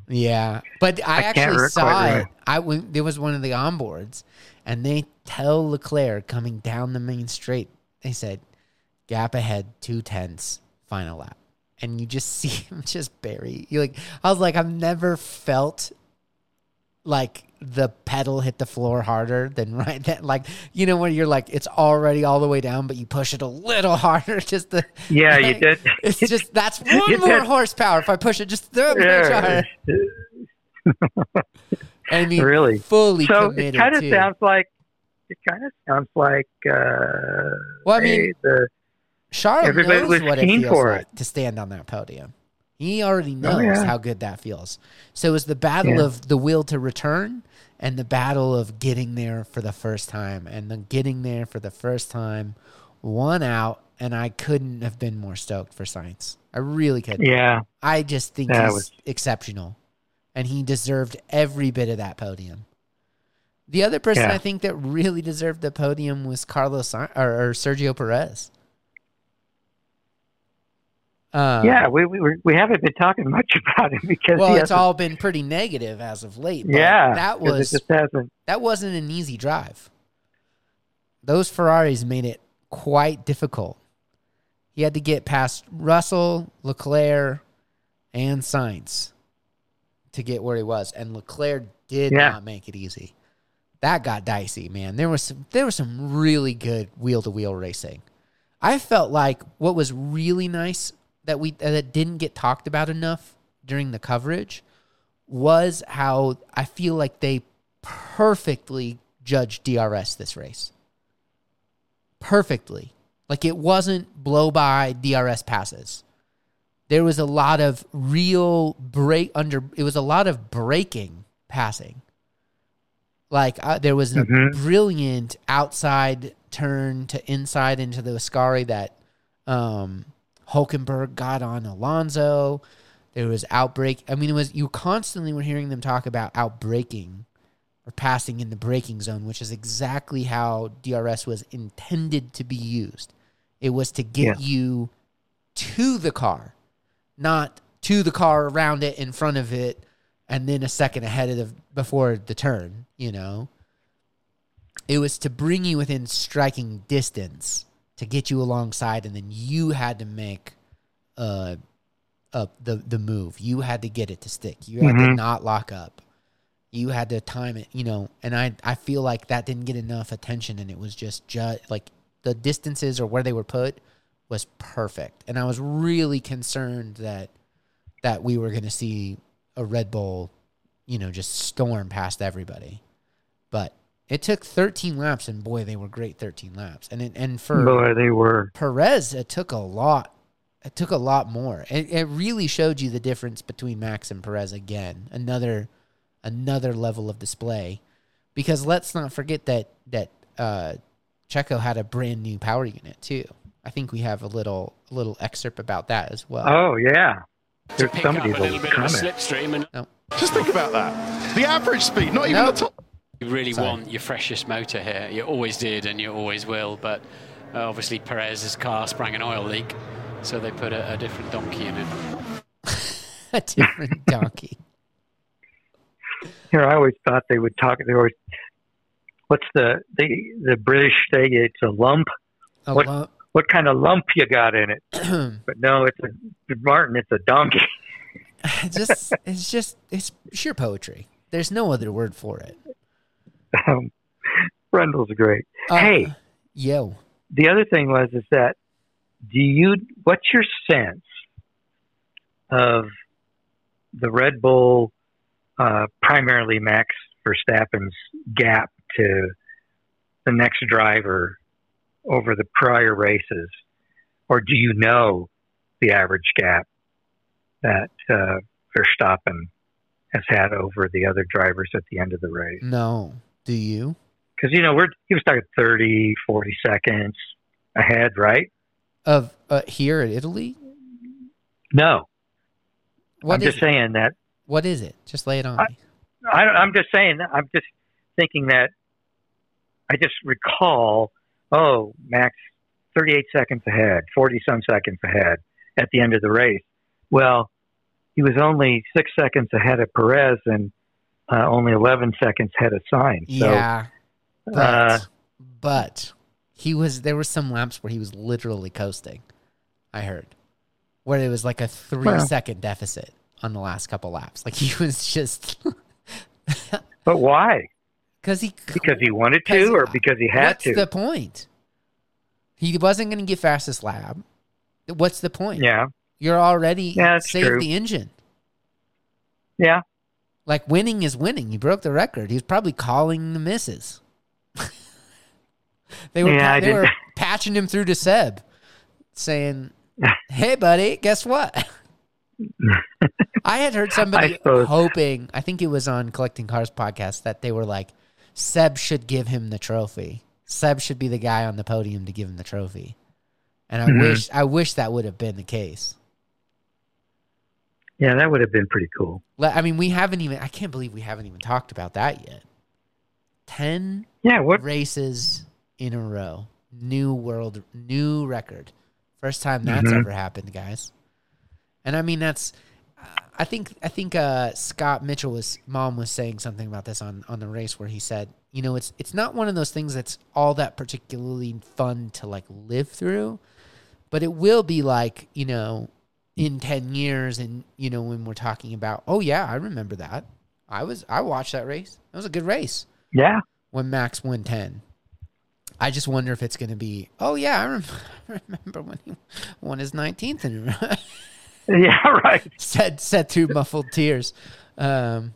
Yeah, 0.09 0.61
but 0.81 1.05
I, 1.07 1.17
I 1.19 1.21
actually 1.21 1.69
saw 1.69 2.05
it. 2.05 2.09
remember. 2.09 2.29
I 2.47 2.59
went, 2.59 2.93
there 2.93 3.03
was 3.03 3.17
one 3.19 3.35
of 3.35 3.41
the 3.41 3.51
onboards, 3.51 4.23
and 4.65 4.85
they 4.85 5.05
tell 5.23 5.69
Leclerc 5.69 6.27
coming 6.27 6.59
down 6.59 6.91
the 6.93 6.99
main 6.99 7.27
straight. 7.29 7.69
They 8.01 8.11
said 8.11 8.41
gap 9.07 9.35
ahead 9.35 9.67
two 9.81 10.01
tenths, 10.01 10.59
final 10.87 11.17
lap, 11.19 11.37
and 11.81 11.99
you 11.99 12.07
just 12.07 12.29
see 12.37 12.47
him 12.49 12.83
just 12.85 13.21
bury. 13.21 13.65
You 13.69 13.79
like 13.79 13.95
I 14.23 14.29
was 14.31 14.39
like 14.39 14.55
I've 14.55 14.69
never 14.71 15.17
felt 15.17 15.91
like 17.05 17.43
the 17.59 17.89
pedal 17.89 18.39
hit 18.41 18.57
the 18.57 18.65
floor 18.65 19.01
harder 19.01 19.49
than 19.53 19.75
right 19.85 20.01
then 20.03 20.23
like 20.23 20.45
you 20.73 20.85
know 20.85 20.95
when 20.97 21.13
you're 21.13 21.27
like 21.27 21.49
it's 21.49 21.67
already 21.67 22.23
all 22.25 22.39
the 22.41 22.47
way 22.47 22.59
down 22.61 22.87
but 22.87 22.95
you 22.97 23.05
push 23.05 23.33
it 23.33 23.41
a 23.41 23.45
little 23.47 23.95
harder 24.07 24.39
just 24.39 24.69
to 24.71 24.83
Yeah, 25.09 25.37
you 25.37 25.53
did. 25.53 25.79
it's 26.01 26.19
just 26.19 26.53
that's 26.53 26.79
one 26.79 27.11
You 27.11 27.17
more 27.19 27.39
did. 27.39 27.43
horsepower 27.43 27.99
if 27.99 28.07
I 28.09 28.15
push 28.15 28.39
it 28.39 28.45
just 28.47 28.71
that 28.73 28.97
much 28.97 29.05
Yeah. 29.05 29.41
harder. 29.41 29.67
I 32.11 32.25
mean, 32.25 32.41
Really? 32.43 32.79
fully 32.79 33.25
so 33.25 33.51
it 33.51 33.75
kind 33.75 33.95
of 33.95 34.03
sounds 34.09 34.35
like 34.41 34.67
it 35.29 35.37
kind 35.49 35.65
of 35.65 35.71
sounds 35.87 36.09
like 36.15 36.47
uh, 36.69 37.49
Well, 37.85 37.95
I 37.97 37.99
mean, 38.01 38.33
the 38.43 38.67
Charlotte 39.33 39.67
everybody 39.69 39.99
knows 39.99 40.21
what 40.21 40.39
it 40.39 40.47
feels 40.47 40.65
for 40.67 40.91
like 40.93 41.15
to 41.15 41.23
stand 41.25 41.59
on 41.59 41.69
that 41.69 41.87
podium. 41.87 42.33
He 42.79 43.01
already 43.03 43.35
knows 43.35 43.55
Oh, 43.55 43.59
yeah. 43.59 43.83
how 43.85 43.97
good 43.97 44.19
that 44.21 44.39
feels. 44.41 44.77
So 45.13 45.29
it 45.29 45.31
was 45.31 45.45
the 45.45 45.55
battle 45.55 45.95
Yeah. 45.95 46.03
of 46.03 46.27
the 46.27 46.37
will 46.37 46.63
to 46.65 46.79
return 46.79 47.43
and 47.79 47.97
the 47.97 48.03
battle 48.03 48.55
of 48.55 48.79
getting 48.79 49.15
there 49.15 49.43
for 49.43 49.61
the 49.61 49.71
first 49.71 50.09
time. 50.09 50.47
And 50.47 50.69
then 50.69 50.85
getting 50.89 51.21
there 51.21 51.45
for 51.45 51.59
the 51.59 51.71
first 51.71 52.11
time, 52.11 52.55
one 53.01 53.43
out, 53.43 53.81
and 53.99 54.13
I 54.15 54.29
couldn't 54.29 54.81
have 54.81 54.99
been 54.99 55.17
more 55.17 55.35
stoked 55.35 55.73
for 55.73 55.83
Sainz. 55.83 56.37
I 56.53 56.59
really 56.59 57.01
couldn't. 57.01 57.25
yeah. 57.25 57.61
I 57.81 58.03
just 58.03 58.33
think 58.33 58.49
That 58.51 58.65
he's 58.65 58.73
was- 58.73 58.91
exceptional, 59.05 59.77
and 60.35 60.47
he 60.47 60.61
deserved 60.63 61.17
every 61.29 61.71
bit 61.71 61.89
of 61.89 61.97
that 61.97 62.17
podium. 62.17 62.65
The 63.67 63.83
other 63.83 63.99
person 63.99 64.23
Yeah. 64.23 64.33
I 64.35 64.37
think 64.39 64.61
that 64.63 64.75
really 64.75 65.21
deserved 65.21 65.61
the 65.61 65.71
podium 65.71 66.25
was 66.25 66.43
Carlos 66.43 66.93
or, 66.93 67.09
or 67.15 67.53
Sergio 67.53 67.95
Perez. 67.95 68.51
Um, 71.33 71.65
yeah, 71.65 71.87
we 71.87 72.05
we 72.05 72.19
we 72.43 72.53
haven't 72.53 72.83
been 72.83 72.93
talking 72.93 73.29
much 73.29 73.51
about 73.75 73.91
it 73.93 74.01
because 74.07 74.39
well, 74.39 74.55
it's 74.55 74.69
all 74.69 74.93
been 74.93 75.17
pretty 75.17 75.41
negative 75.41 75.99
as 75.99 76.23
of 76.23 76.37
late. 76.37 76.65
But 76.67 76.75
yeah. 76.75 77.15
that 77.15 77.39
was 77.41 77.71
just 77.71 77.85
hasn't. 77.89 78.31
that 78.45 78.61
wasn't 78.61 78.95
an 78.95 79.09
easy 79.09 79.35
drive. 79.35 79.89
Those 81.23 81.49
Ferraris 81.49 82.03
made 82.03 82.25
it 82.25 82.39
quite 82.69 83.25
difficult. 83.25 83.77
He 84.71 84.83
had 84.83 84.93
to 84.93 85.01
get 85.01 85.25
past 85.25 85.65
Russell, 85.71 86.51
Leclerc, 86.61 87.39
and 88.13 88.41
Sainz 88.41 89.11
to 90.11 90.21
get 90.23 90.43
where 90.43 90.57
he 90.57 90.63
was, 90.63 90.91
and 90.91 91.13
Leclerc 91.15 91.63
did 91.87 92.11
Yeah. 92.11 92.29
not 92.29 92.43
make 92.43 92.67
it 92.67 92.75
easy. 92.75 93.13
That 93.81 94.03
got 94.03 94.23
dicey, 94.23 94.69
man. 94.69 94.95
There 94.97 95.09
was 95.09 95.23
some 95.23 95.45
there 95.49 95.65
was 95.65 95.75
some 95.75 96.13
really 96.15 96.53
good 96.53 96.89
wheel 96.97 97.23
to 97.23 97.31
wheel 97.31 97.55
racing. 97.55 98.03
I 98.61 98.77
felt 98.77 99.11
like 99.11 99.41
what 99.57 99.75
was 99.75 99.91
really 99.91 100.47
nice 100.47 100.93
that 101.25 101.39
we 101.39 101.51
that 101.51 101.93
didn't 101.93 102.17
get 102.17 102.35
talked 102.35 102.67
about 102.67 102.89
enough 102.89 103.35
during 103.65 103.91
the 103.91 103.99
coverage 103.99 104.63
was 105.27 105.81
how 105.87 106.37
I 106.53 106.65
feel 106.65 106.95
like 106.95 107.19
they 107.19 107.41
perfectly 107.81 108.99
judged 109.23 109.63
DRS 109.63 110.15
this 110.15 110.35
race. 110.35 110.71
Perfectly. 112.19 112.91
Like 113.29 113.45
it 113.45 113.57
wasn't 113.57 114.13
blow 114.21 114.51
by 114.51 114.93
DRS 114.93 115.43
passes. 115.43 116.03
There 116.89 117.03
was 117.03 117.19
a 117.19 117.25
lot 117.25 117.59
of 117.59 117.85
real 117.93 118.73
break 118.73 119.31
under 119.33 119.63
it 119.75 119.83
was 119.83 119.95
a 119.95 120.01
lot 120.01 120.27
of 120.27 120.51
braking 120.51 121.25
passing. 121.47 122.01
Like 123.29 123.57
uh, 123.63 123.79
there 123.79 123.95
was 123.95 124.15
a 124.15 124.23
Mhm. 124.25 124.53
brilliant 124.53 125.37
outside 125.47 126.35
turn 126.51 127.07
to 127.07 127.31
inside 127.31 127.79
into 127.79 128.01
the 128.01 128.11
Ascari 128.11 128.67
that 128.67 128.95
um, 129.47 130.05
Hulkenberg 130.49 131.15
got 131.15 131.41
on 131.41 131.65
Alonso. 131.65 132.61
There 133.13 133.27
was 133.27 133.45
outbreak. 133.51 134.03
I 134.09 134.15
mean, 134.15 134.29
it 134.29 134.33
was 134.33 134.55
you 134.55 134.67
constantly 134.69 135.33
were 135.33 135.41
hearing 135.41 135.69
them 135.69 135.81
talk 135.81 136.05
about 136.05 136.31
outbraking 136.35 137.25
or 137.85 137.91
passing 137.91 138.39
in 138.39 138.49
the 138.49 138.55
braking 138.55 139.01
zone, 139.01 139.25
which 139.25 139.41
is 139.41 139.51
exactly 139.51 140.23
how 140.23 140.71
DRS 140.81 141.27
was 141.27 141.43
intended 141.51 142.33
to 142.33 142.43
be 142.43 142.55
used. 142.55 143.13
It 143.61 143.71
was 143.71 143.91
to 143.93 144.03
get 144.03 144.39
Yeah. 144.39 144.45
you 144.45 144.89
to 145.55 145.97
the 145.97 146.11
car, 146.11 146.53
not 147.17 147.61
to 147.81 148.01
the 148.01 148.11
car 148.11 148.47
around 148.47 148.83
it, 148.83 148.97
in 148.97 149.11
front 149.11 149.37
of 149.37 149.53
it, 149.53 149.83
and 150.27 150.47
then 150.47 150.63
a 150.63 150.69
second 150.69 151.03
ahead 151.03 151.29
of 151.29 151.37
the, 151.37 151.53
before 151.75 152.17
the 152.17 152.33
turn. 152.33 152.85
You 152.97 153.11
know, 153.11 153.49
it 154.87 154.99
was 154.99 155.17
to 155.19 155.29
bring 155.29 155.65
you 155.65 155.77
within 155.77 156.07
striking 156.07 156.83
distance 156.87 157.65
to 158.03 158.09
get 158.09 158.29
you 158.29 158.41
alongside, 158.41 159.05
and 159.05 159.15
then 159.15 159.25
you 159.29 159.71
had 159.71 159.99
to 159.99 160.05
make 160.05 160.53
uh, 161.17 161.55
uh 162.33 162.47
the 162.63 162.75
the 162.77 162.99
move. 162.99 163.39
You 163.39 163.61
had 163.61 163.81
to 163.83 163.89
get 163.89 164.09
it 164.11 164.21
to 164.21 164.29
stick. 164.29 164.67
You 164.67 164.81
had 164.81 164.97
to 164.97 165.05
Mhm. 165.05 165.15
not 165.15 165.43
lock 165.43 165.71
up. 165.71 166.01
You 166.71 166.89
had 166.89 167.09
to 167.09 167.21
time 167.21 167.57
it, 167.57 167.67
you 167.71 167.83
know. 167.83 168.09
And 168.23 168.35
I 168.35 168.55
I 168.63 168.75
feel 168.75 169.01
like 169.01 169.27
that 169.27 169.45
didn't 169.45 169.65
get 169.65 169.75
enough 169.75 170.11
attention, 170.11 170.59
and 170.59 170.71
it 170.71 170.79
was 170.79 170.95
just 170.95 171.27
just 171.27 171.69
like 171.69 171.91
the 172.23 172.33
distances 172.33 172.99
or 172.99 173.05
where 173.05 173.23
they 173.23 173.33
were 173.33 173.43
put 173.43 173.77
was 174.29 174.45
perfect. 174.57 175.23
And 175.27 175.37
I 175.37 175.43
was 175.43 175.59
really 175.59 176.19
concerned 176.19 176.95
that 176.95 177.29
that 178.01 178.23
we 178.23 178.37
were 178.37 178.49
going 178.49 178.63
to 178.63 178.69
see 178.71 179.17
a 179.55 179.63
Red 179.63 179.91
Bull, 179.91 180.31
you 180.87 180.97
know, 180.97 181.11
just 181.11 181.35
storm 181.35 181.89
past 181.89 182.21
everybody. 182.21 182.81
But 183.51 183.73
it 184.09 184.21
took 184.21 184.43
13 184.45 184.97
laps, 184.97 185.27
and 185.27 185.43
boy, 185.43 185.63
they 185.63 185.75
were 185.75 185.87
great 185.87 186.17
13 186.17 186.53
laps. 186.53 186.87
And 186.91 187.01
it, 187.01 187.13
and 187.15 187.39
for 187.41 187.63
Boy, 187.63 187.93
they 187.93 188.09
were. 188.09 188.51
Perez, 188.53 189.13
it 189.13 189.29
took 189.29 189.51
a 189.51 189.57
lot. 189.57 190.13
It 190.65 190.75
took 190.75 190.91
a 190.91 190.97
lot 190.97 191.29
more. 191.31 191.65
It, 191.69 191.89
it 191.91 192.05
really 192.05 192.47
showed 192.47 192.79
you 192.79 192.89
the 192.89 192.99
difference 192.99 193.41
between 193.41 193.79
Max 193.79 194.11
and 194.11 194.23
Perez 194.23 194.53
again. 194.53 195.07
Another, 195.11 195.67
another 196.23 196.73
level 196.73 197.09
of 197.09 197.19
display. 197.19 197.81
Because 198.33 198.65
let's 198.65 198.95
not 198.95 199.13
forget 199.13 199.45
that 199.45 199.69
that 199.87 200.09
uh, 200.37 200.73
Checo 201.29 201.59
had 201.59 201.77
a 201.77 201.83
brand 201.83 202.23
new 202.23 202.39
power 202.39 202.65
unit 202.65 202.97
too. 203.01 203.25
I 203.65 203.69
think 203.69 203.91
we 203.91 203.99
have 203.99 204.23
a 204.23 204.27
little 204.27 204.73
a 204.89 204.93
little 204.93 205.15
excerpt 205.19 205.59
about 205.59 205.89
that 205.89 206.11
as 206.11 206.27
well. 206.29 206.45
Oh 206.47 206.75
yeah. 206.77 207.21
There's 207.77 207.91
pick 207.91 208.01
somebody 208.01 208.31
up 208.31 208.39
a 208.39 208.41
little 208.41 208.57
that'll 208.59 208.59
bit 208.59 208.73
of 208.73 208.85
a 208.85 208.89
comment. 208.89 209.15
slipstream 209.17 209.65
and 209.73 209.87
Just 210.17 210.33
think 210.33 210.47
about 210.47 210.71
that. 210.71 211.35
The 211.35 211.45
average 211.45 211.81
speed, 211.83 212.13
not 212.13 212.27
even 212.29 212.43
Nope. 212.43 212.55
the 212.55 212.61
top. 212.61 212.83
You 213.23 213.29
really 213.29 213.53
Sorry. 213.53 213.67
want 213.67 213.89
your 213.91 214.01
freshest 214.01 214.47
motor 214.47 214.81
here. 214.81 215.07
You 215.11 215.23
always 215.23 215.57
did, 215.57 215.85
and 215.85 215.99
you 215.99 216.11
always 216.13 216.45
will. 216.45 216.77
But 216.81 217.01
uh, 217.53 217.69
obviously, 217.69 217.99
Perez's 217.99 218.55
car 218.55 218.87
sprang 218.87 219.15
an 219.15 219.21
oil 219.21 219.43
leak, 219.43 219.73
so 220.23 220.39
they 220.39 220.51
put 220.51 220.73
a, 220.73 220.93
a 220.93 220.97
different 220.97 221.31
donkey 221.31 221.65
in 221.65 221.75
it. 221.77 221.87
a 223.33 223.41
different 223.41 224.05
donkey. 224.05 224.57
You 226.51 226.59
know, 226.59 226.65
I 226.65 226.75
always 226.75 226.95
thought 227.07 227.23
they 227.29 227.39
would 227.39 227.55
talk. 227.57 227.77
They 227.85 227.93
always. 227.93 228.11
What's 229.27 229.47
the 229.53 229.81
the 229.97 230.07
the 230.43 230.57
British 230.57 230.93
say? 231.13 231.25
It's 231.31 231.61
a 231.63 231.69
lump. 231.69 232.07
A 232.67 232.73
What- 232.75 232.87
lump. 232.87 233.09
What 233.31 233.47
kind 233.47 233.67
of 233.67 233.77
lump 233.77 234.05
you 234.15 234.27
got 234.27 234.53
in 234.53 234.69
it? 234.69 234.83
But 235.47 235.59
no, 235.59 235.85
it's 235.85 235.97
a 236.01 236.55
Martin. 236.61 236.95
It's 236.97 237.11
a 237.11 237.17
donkey. 237.25 237.61
just 238.69 239.13
it's 239.25 239.49
just 239.49 239.77
it's 239.89 240.11
sheer 240.33 240.53
poetry. 240.53 241.07
There's 241.31 241.49
no 241.49 241.71
other 241.71 241.91
word 241.91 242.13
for 242.15 242.37
it. 242.41 242.55
Um, 243.67 243.91
great. 245.15 245.45
Uh, 245.69 245.77
Hey. 245.77 246.15
yo, 246.55 246.95
the 247.29 247.49
other 247.49 247.65
thing 247.65 247.89
was 247.91 248.09
is 248.13 248.23
that 248.31 248.55
do 249.31 249.39
you 249.39 249.75
what's 250.03 250.25
your 250.33 250.43
sense 250.69 251.03
of 252.49 252.85
the 253.93 254.11
Red 254.11 254.41
Bull 254.41 254.91
uh, 255.57 255.85
primarily 256.01 256.59
Max 256.59 256.87
Verstappen's 257.25 257.95
gap 258.35 258.69
to 258.97 259.29
the 260.25 260.31
next 260.31 260.63
driver 260.67 261.37
over 262.09 262.35
the 262.35 262.45
prior 262.53 262.93
races 262.95 263.49
or 264.29 264.41
do 264.41 264.55
you 264.55 264.73
know 264.75 265.29
the 265.81 265.91
average 265.91 266.31
gap 266.35 266.67
that 267.61 267.89
uh, 268.09 268.39
Verstappen 268.77 269.47
has 270.13 270.23
had 270.27 270.53
over 270.53 270.89
the 270.91 271.05
other 271.05 271.25
drivers 271.29 271.69
at 271.75 271.83
the 271.91 271.99
end 271.99 272.13
of 272.13 272.21
the 272.21 272.29
race 272.29 272.61
no. 272.61 273.13
Do 273.45 273.53
you? 273.53 273.95
because 274.35 274.55
you 274.55 274.61
know 274.61 274.73
we're 274.73 274.87
he 275.07 275.13
was 275.13 275.23
talking 275.25 275.41
30 275.57 276.15
40 276.27 276.57
seconds 276.65 277.15
ahead 277.77 278.11
right 278.17 278.51
Of 279.05 279.33
uh, 279.49 279.61
here 279.67 280.01
in 280.01 280.11
Italy? 280.11 280.55
no 281.73 282.07
What 283.21 283.35
i'm 283.35 283.41
just 283.41 283.57
it? 283.57 283.61
saying 283.61 283.93
that 283.93 284.13
What 284.45 284.65
is 284.65 284.81
it? 284.81 284.95
Just 285.05 285.27
lay 285.27 285.39
it 285.39 285.45
on 285.45 285.59
I- 285.59 285.67
me. 285.69 285.77
I, 286.31 286.41
i'm 286.43 286.73
just 286.73 286.87
saying 286.93 287.17
that 287.17 287.29
i'm 287.33 287.49
just 287.55 287.65
thinking 288.17 288.47
that 288.47 288.69
i 289.91 289.95
just 289.97 290.15
recall 290.23 291.11
oh 291.51 291.93
max 292.07 292.33
38 292.97 293.25
seconds 293.35 293.61
ahead 293.67 294.03
40 294.15 294.41
some 294.47 294.61
seconds 294.69 294.99
ahead 295.03 295.37
at 295.77 295.89
the 295.91 295.99
end 296.01 296.13
of 296.13 296.21
the 296.21 296.31
race 296.31 296.61
well 297.11 297.49
he 298.15 298.21
was 298.21 298.33
only 298.41 298.83
six 298.95 299.11
seconds 299.19 299.49
ahead 299.53 299.79
of 299.79 299.89
perez 299.93 300.37
and 300.45 300.71
uh, 301.33 301.47
only 301.49 301.71
11 301.71 302.13
seconds 302.23 302.51
ahead 302.59 302.73
of 302.73 302.81
Sainz 302.91 303.27
so 303.39 303.51
yeah, 303.51 303.85
but 304.45 304.55
uh, 304.55 304.99
but 305.61 306.13
he 306.53 306.73
was 306.73 307.01
there 307.01 307.15
were 307.15 307.23
some 307.23 307.51
laps 307.51 307.81
where 307.81 307.91
he 307.91 307.99
was 307.99 308.13
literally 308.13 308.69
coasting. 308.69 309.21
I 309.93 310.01
heard 310.01 310.27
where 311.03 311.19
it 311.19 311.29
was 311.29 311.43
like 311.43 311.61
a 311.61 311.67
three 311.67 312.05
Well. 312.05 312.25
second 312.27 312.61
deficit 312.61 313.13
on 313.41 313.53
the 313.53 313.59
last 313.59 313.87
couple 313.87 314.11
laps. 314.11 314.45
Like 314.45 314.55
he 314.55 314.73
was 314.83 315.11
just 315.11 315.57
but 317.03 317.17
why 317.17 317.67
because 318.21 318.41
he 318.41 318.53
because 318.73 318.97
he 318.99 319.11
wanted 319.11 319.45
to 319.47 319.73
or 319.75 319.85
because 319.87 320.17
he 320.19 320.27
had 320.27 320.47
What's 320.47 320.63
to 320.65 320.75
the 320.75 320.87
point? 320.87 321.47
He 322.55 322.77
wasn't 322.77 323.09
going 323.09 323.19
to 323.19 323.25
get 323.29 323.39
fastest 323.39 323.83
lap. 323.83 324.17
What's 324.87 325.19
the 325.19 325.29
point? 325.29 325.61
yeah 325.63 325.87
You're 326.19 326.39
already 326.39 326.93
Yeah, 326.95 327.19
saved 327.19 327.47
true. 327.47 327.59
the 327.59 327.73
engine. 327.73 328.09
yeah 329.57 329.81
Like 330.45 330.67
winning 330.67 331.03
is 331.03 331.15
winning. 331.15 331.51
He 331.51 331.57
broke 331.57 331.81
the 331.83 331.91
record. 331.91 332.29
He 332.29 332.35
was 332.35 332.43
probably 332.43 332.73
calling 332.73 333.33
the 333.33 333.39
misses. 333.39 334.01
they 336.13 336.23
were 336.23 336.33
Yeah, 336.33 336.59
they 336.59 336.73
were 336.73 336.89
patching 337.15 337.55
him 337.55 337.67
through 337.67 337.85
to 337.85 337.95
Seb, 337.95 338.41
saying, 339.13 339.71
"Hey, 340.29 340.55
buddy, 340.55 340.97
guess 340.97 341.25
what?" 341.25 341.67
I 343.45 343.59
had 343.59 343.73
heard 343.73 343.93
somebody 343.93 344.37
I 344.45 344.63
hoping. 344.63 345.29
I 345.33 345.41
think 345.41 345.61
it 345.61 345.67
was 345.67 345.87
on 345.87 346.09
Collecting 346.09 346.47
Cars 346.47 346.71
podcast 346.71 347.23
that 347.23 347.41
they 347.41 347.51
were 347.51 347.65
like, 347.65 347.89
Seb 348.33 348.77
should 348.77 349.05
give 349.07 349.27
him 349.27 349.49
the 349.49 349.59
trophy. 349.59 350.23
Seb 350.45 350.81
should 350.81 350.97
be 350.99 351.07
the 351.07 351.17
guy 351.19 351.45
on 351.45 351.55
the 351.55 351.63
podium 351.63 352.05
to 352.05 352.11
give 352.11 352.27
him 352.27 352.37
the 352.37 352.43
trophy. 352.43 352.95
And 353.69 353.81
I 353.81 353.87
Mhm. 353.87 354.01
wish 354.01 354.29
I 354.31 354.43
wish 354.43 354.73
that 354.73 354.91
would 354.91 355.05
have 355.05 355.17
been 355.17 355.35
the 355.35 355.43
case. 355.43 355.95
Yeah, 358.03 358.15
that 358.15 358.29
would 358.29 358.41
have 358.41 358.51
been 358.51 358.67
pretty 358.67 358.89
cool. 358.97 359.23
I 359.41 359.61
mean, 359.61 359.77
we 359.77 359.87
haven't 359.87 360.19
even. 360.19 360.39
I 360.39 360.49
can't 360.49 360.71
believe 360.73 360.91
we 360.93 360.99
haven't 360.99 361.25
even 361.25 361.39
talked 361.39 361.71
about 361.71 361.93
that 361.93 362.27
yet. 362.27 362.43
Ten 363.47 364.05
Yeah, 364.23 364.41
what? 364.41 364.61
races 364.61 365.45
in 365.77 365.93
a 365.93 366.01
row, 366.01 366.47
new 366.69 367.13
world, 367.13 367.63
new 367.73 368.25
record. 368.25 368.73
First 369.21 369.41
time 369.41 369.63
that's 369.63 369.89
Mhm. 369.89 369.99
ever 369.99 370.11
happened, 370.11 370.51
guys. 370.51 370.91
And 371.85 371.95
I 371.95 372.01
mean 372.01 372.19
that's 372.19 372.51
I 373.37 373.45
think 373.45 373.73
I 373.81 373.87
think 373.87 374.15
uh, 374.15 374.53
Scott 374.53 375.01
Mitchell 375.03 375.31
was 375.31 375.57
Malm 375.69 375.95
was 375.95 376.11
saying 376.11 376.39
something 376.39 376.67
about 376.67 376.83
this 376.83 377.01
on 377.01 377.23
on 377.29 377.39
the 377.39 377.47
race 377.47 377.79
where 377.79 377.87
he 377.87 377.99
said, 377.99 378.27
you 378.51 378.61
know, 378.61 378.75
it's 378.75 378.91
it's 378.97 379.13
not 379.13 379.33
one 379.33 379.47
of 379.47 379.55
those 379.55 379.71
things 379.71 379.93
that's 379.93 380.17
all 380.35 380.53
that 380.55 380.75
particularly 380.75 381.55
fun 381.77 382.09
to 382.15 382.27
like 382.27 382.43
live 382.49 382.89
through, 382.89 383.39
but 384.09 384.23
it 384.23 384.33
will 384.33 384.61
be 384.63 384.81
like, 384.81 385.29
you 385.33 385.45
know, 385.45 385.87
in 386.35 386.59
10 386.59 386.95
years 386.95 387.37
and 387.39 387.63
you 387.77 387.89
know 387.89 388.01
when 388.01 388.25
we're 388.25 388.33
talking 388.33 388.73
about, 388.73 389.03
oh 389.07 389.19
yeah, 389.19 389.45
I 389.45 389.55
remember 389.55 389.95
that. 389.97 390.25
I 390.67 390.83
was 390.83 391.05
I 391.07 391.21
watched 391.21 391.51
that 391.51 391.67
race. 391.67 391.97
That 392.11 392.17
was 392.17 392.25
a 392.25 392.29
good 392.29 392.43
race 392.43 392.87
Yeah. 393.11 393.41
when 393.71 393.89
Max 393.89 394.23
won 394.23 394.43
10. 394.43 394.81
I 395.79 395.91
just 395.91 396.07
wonder 396.07 396.31
if 396.31 396.41
it's 396.41 396.55
going 396.57 396.69
to 396.69 396.75
be, 396.75 397.09
oh 397.19 397.35
yeah, 397.35 397.61
I 397.61 397.65
rem- 397.67 397.83
remember 398.27 398.81
when 398.81 398.99
he 399.05 399.15
won 399.61 399.79
his 399.79 399.91
19th 399.91 400.45
in 400.45 400.69
a 400.69 400.77
row. 400.81 400.95
Yeah, 401.65 401.95
right. 402.25 402.45
said 402.57 402.99
said 402.99 403.29
through 403.29 403.47
muffled 403.47 403.85
tears. 403.93 404.33
Um, 404.77 405.33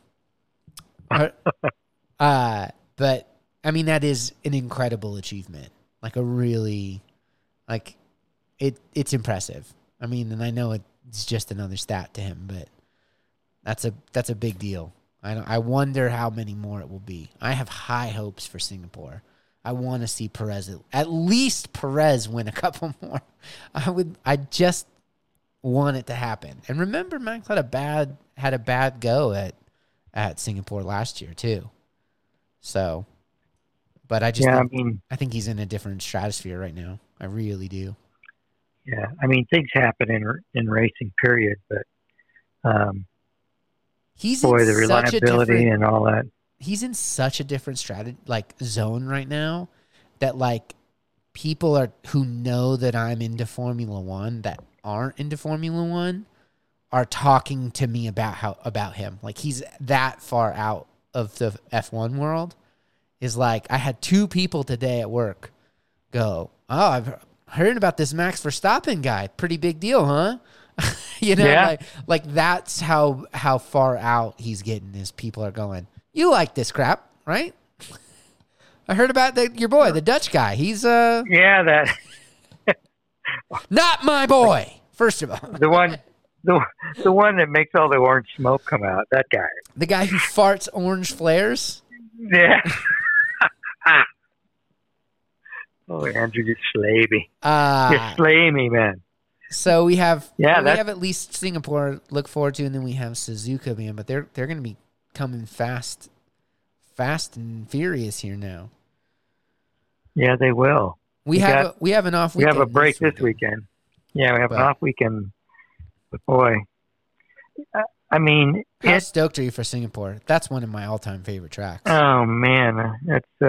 uh, 1.09 2.67
but 2.97 3.27
I 3.63 3.71
mean 3.71 3.85
that 3.85 4.03
is 4.03 4.33
an 4.43 4.53
incredible 4.53 5.15
achievement. 5.15 5.69
Like 6.01 6.17
a 6.17 6.23
really, 6.23 7.01
like 7.69 7.95
it. 8.59 8.77
It's 8.93 9.13
impressive. 9.13 9.73
I 9.99 10.07
mean, 10.07 10.31
and 10.31 10.43
I 10.43 10.51
know 10.51 10.73
it's 11.07 11.25
just 11.25 11.51
another 11.51 11.77
stat 11.77 12.13
to 12.15 12.21
him, 12.21 12.45
but 12.47 12.69
that's 13.63 13.85
a 13.85 13.93
that's 14.13 14.29
a 14.29 14.35
big 14.35 14.59
deal. 14.59 14.93
I 15.23 15.33
don't, 15.33 15.47
I 15.47 15.57
wonder 15.57 16.09
how 16.09 16.29
many 16.29 16.53
more 16.53 16.79
it 16.81 16.89
will 16.89 16.99
be. 16.99 17.31
I 17.41 17.53
have 17.53 17.67
high 17.69 18.09
hopes 18.09 18.45
for 18.45 18.59
Singapore. 18.59 19.23
I 19.65 19.73
want 19.73 20.01
to 20.01 20.07
see 20.07 20.29
Perez 20.29 20.69
at 20.93 21.11
least 21.11 21.73
Perez 21.73 22.29
win 22.29 22.47
a 22.47 22.51
couple 22.63 22.95
more. 23.01 23.21
I 23.73 23.89
would. 23.89 24.17
I 24.25 24.37
just 24.37 24.87
want 25.61 25.97
it 25.97 26.07
to 26.07 26.15
happen. 26.15 26.61
And 26.67 26.79
remember, 26.79 27.19
Max 27.19 27.47
had 27.47 27.57
a 27.57 27.63
bad 27.63 28.17
had 28.37 28.53
a 28.53 28.59
bad 28.59 29.01
go 29.01 29.33
at 29.33 29.55
at 30.13 30.39
Singapore 30.39 30.83
last 30.83 31.21
year 31.21 31.33
too. 31.33 31.69
So, 32.61 33.05
but 34.07 34.23
I 34.23 34.31
just 34.31 34.49
Yeah, 34.49 34.59
I 34.59 34.63
mean, 34.63 35.01
I 35.11 35.15
think 35.15 35.33
he's 35.33 35.47
in 35.47 35.59
a 35.59 35.65
different 35.65 36.01
stratosphere 36.01 36.59
right 36.59 36.75
now. 36.75 36.99
I 37.19 37.25
really 37.25 37.67
do. 37.67 37.95
Yeah. 38.87 39.07
I 39.21 39.27
mean, 39.27 39.45
things 39.53 39.69
happen 39.73 40.09
in 40.09 40.23
in 40.53 40.69
racing, 40.69 41.11
period. 41.23 41.57
But 41.69 41.83
um, 42.63 43.05
He's 44.15 44.41
boy, 44.41 44.59
in 44.59 44.65
the 44.65 44.73
such 44.73 45.13
a 45.13 45.19
reliability 45.19 45.67
and 45.67 45.83
all 45.83 46.05
that. 46.05 46.25
he's 46.59 46.81
in 46.83 46.93
such 46.95 47.39
a 47.39 47.43
different 47.43 47.77
strategy 47.79 48.17
like 48.25 48.55
zone 48.63 49.05
right 49.05 49.27
now 49.27 49.69
that 50.19 50.35
like 50.35 50.73
people 51.33 51.77
are 51.77 51.91
who 52.07 52.25
know 52.25 52.75
that 52.77 52.95
I'm 52.95 53.21
into 53.21 53.45
Formula 53.45 53.99
1 54.01 54.41
that 54.41 54.63
aren't 54.83 55.19
into 55.19 55.37
Formula 55.37 55.83
1 55.83 56.25
are 56.91 57.05
talking 57.05 57.69
to 57.71 57.85
me 57.85 58.07
about 58.07 58.35
how 58.35 58.57
about 58.65 58.95
him. 58.95 59.19
Like 59.21 59.37
he's 59.39 59.61
that 59.81 60.21
far 60.21 60.53
out 60.53 60.87
of 61.13 61.37
the 61.37 61.59
F1 61.71 62.15
world 62.17 62.55
is 63.21 63.37
like 63.37 63.67
I 63.69 63.77
had 63.77 64.01
two 64.01 64.27
people 64.27 64.63
today 64.63 65.01
at 65.01 65.11
work 65.11 65.51
go, 66.11 66.49
"Oh, 66.69 66.87
I've 66.89 67.25
heard 67.47 67.77
about 67.77 67.97
this 67.97 68.13
Max 68.13 68.41
Verstappen 68.43 69.01
guy. 69.01 69.27
Pretty 69.27 69.57
big 69.57 69.79
deal, 69.79 70.05
huh?" 70.05 70.37
you 71.19 71.35
know, 71.35 71.45
Yeah. 71.45 71.65
like 71.67 71.81
like 72.07 72.23
that's 72.33 72.79
how 72.79 73.25
how 73.33 73.57
far 73.57 73.97
out 73.97 74.35
he's 74.39 74.61
getting 74.61 74.93
is 74.95 75.11
people 75.11 75.43
are 75.43 75.51
going, 75.51 75.87
"You 76.13 76.29
like 76.31 76.53
this 76.55 76.71
crap, 76.71 77.09
right?" 77.25 77.53
I 78.89 78.93
heard 78.93 79.09
about 79.09 79.35
the, 79.35 79.51
your 79.55 79.67
boy, 79.69 79.91
the 79.91 80.01
Dutch 80.01 80.31
guy. 80.31 80.55
He's 80.55 80.85
uh 80.85 81.23
Yeah, 81.29 81.63
that 81.63 81.97
not 83.69 84.03
my 84.03 84.25
boy. 84.25 84.79
First 84.93 85.21
of 85.21 85.31
all, 85.31 85.51
the 85.59 85.69
one, 85.69 85.97
the 86.43 86.59
the 87.03 87.11
one 87.11 87.37
that 87.37 87.49
makes 87.49 87.71
all 87.75 87.89
the 87.89 87.97
orange 87.97 88.27
smoke 88.35 88.63
come 88.65 88.83
out. 88.83 89.05
That 89.11 89.25
guy. 89.31 89.47
the 89.75 89.85
guy 89.85 90.05
who 90.05 90.17
farts 90.17 90.69
orange 90.73 91.11
flares. 91.13 91.81
Yeah. 92.19 92.61
Oh, 95.89 96.05
Andrew, 96.05 96.43
you 96.43 96.55
slay 96.73 97.05
me. 97.09 97.29
You 97.43 97.49
Uh, 97.49 98.15
slay 98.15 98.51
me, 98.51 98.69
man. 98.69 99.01
so 99.49 99.85
we 99.85 99.95
have 99.97 100.29
Yeah, 100.37 100.61
we 100.61 100.69
have 100.69 100.89
at 100.89 100.99
least 100.99 101.33
Singapore 101.35 101.91
to 101.95 102.01
look 102.13 102.27
forward 102.27 102.55
to, 102.55 102.63
and 102.65 102.73
then 102.75 102.83
we 102.83 102.93
have 102.93 103.13
Suzuka, 103.13 103.77
man. 103.77 103.95
But 103.95 104.07
they're 104.07 104.27
they're 104.33 104.47
going 104.47 104.57
to 104.57 104.63
be 104.63 104.77
coming 105.13 105.45
fast, 105.45 106.09
fast 106.95 107.37
and 107.37 107.69
furious 107.69 108.19
here 108.19 108.35
now. 108.35 108.69
Yeah, 110.15 110.35
they 110.35 110.51
will. 110.51 110.97
We 111.25 111.37
We 111.37 111.39
have 111.39 111.63
got- 111.65 111.75
a, 111.75 111.77
we 111.79 111.91
have 111.91 112.05
an 112.05 112.15
off. 112.15 112.35
Weekend. 112.35 112.53
We 112.55 112.59
have 112.59 112.67
a 112.67 112.71
break 112.71 112.97
this 112.99 113.19
weekend. 113.19 113.63
Yeah, 114.13 114.33
we 114.33 114.39
have 114.39 114.51
an 114.51 114.61
off 114.61 114.77
weekend. 114.81 115.31
But 116.11 116.25
boy, 116.25 116.55
I- 117.75 117.81
I 118.09 118.19
mean, 118.19 118.63
How 118.81 118.95
it, 118.95 119.01
stoked 119.01 119.37
are 119.37 119.43
you 119.43 119.51
for 119.51 119.65
Singapore? 119.65 120.21
That's 120.27 120.49
one 120.49 120.63
of 120.63 120.69
my 120.69 120.85
all 120.85 120.97
time 120.97 121.23
favorite 121.23 121.51
tracks. 121.51 121.81
oh 121.85 122.25
man, 122.25 122.97
that's 123.05 123.25
uh, 123.41 123.47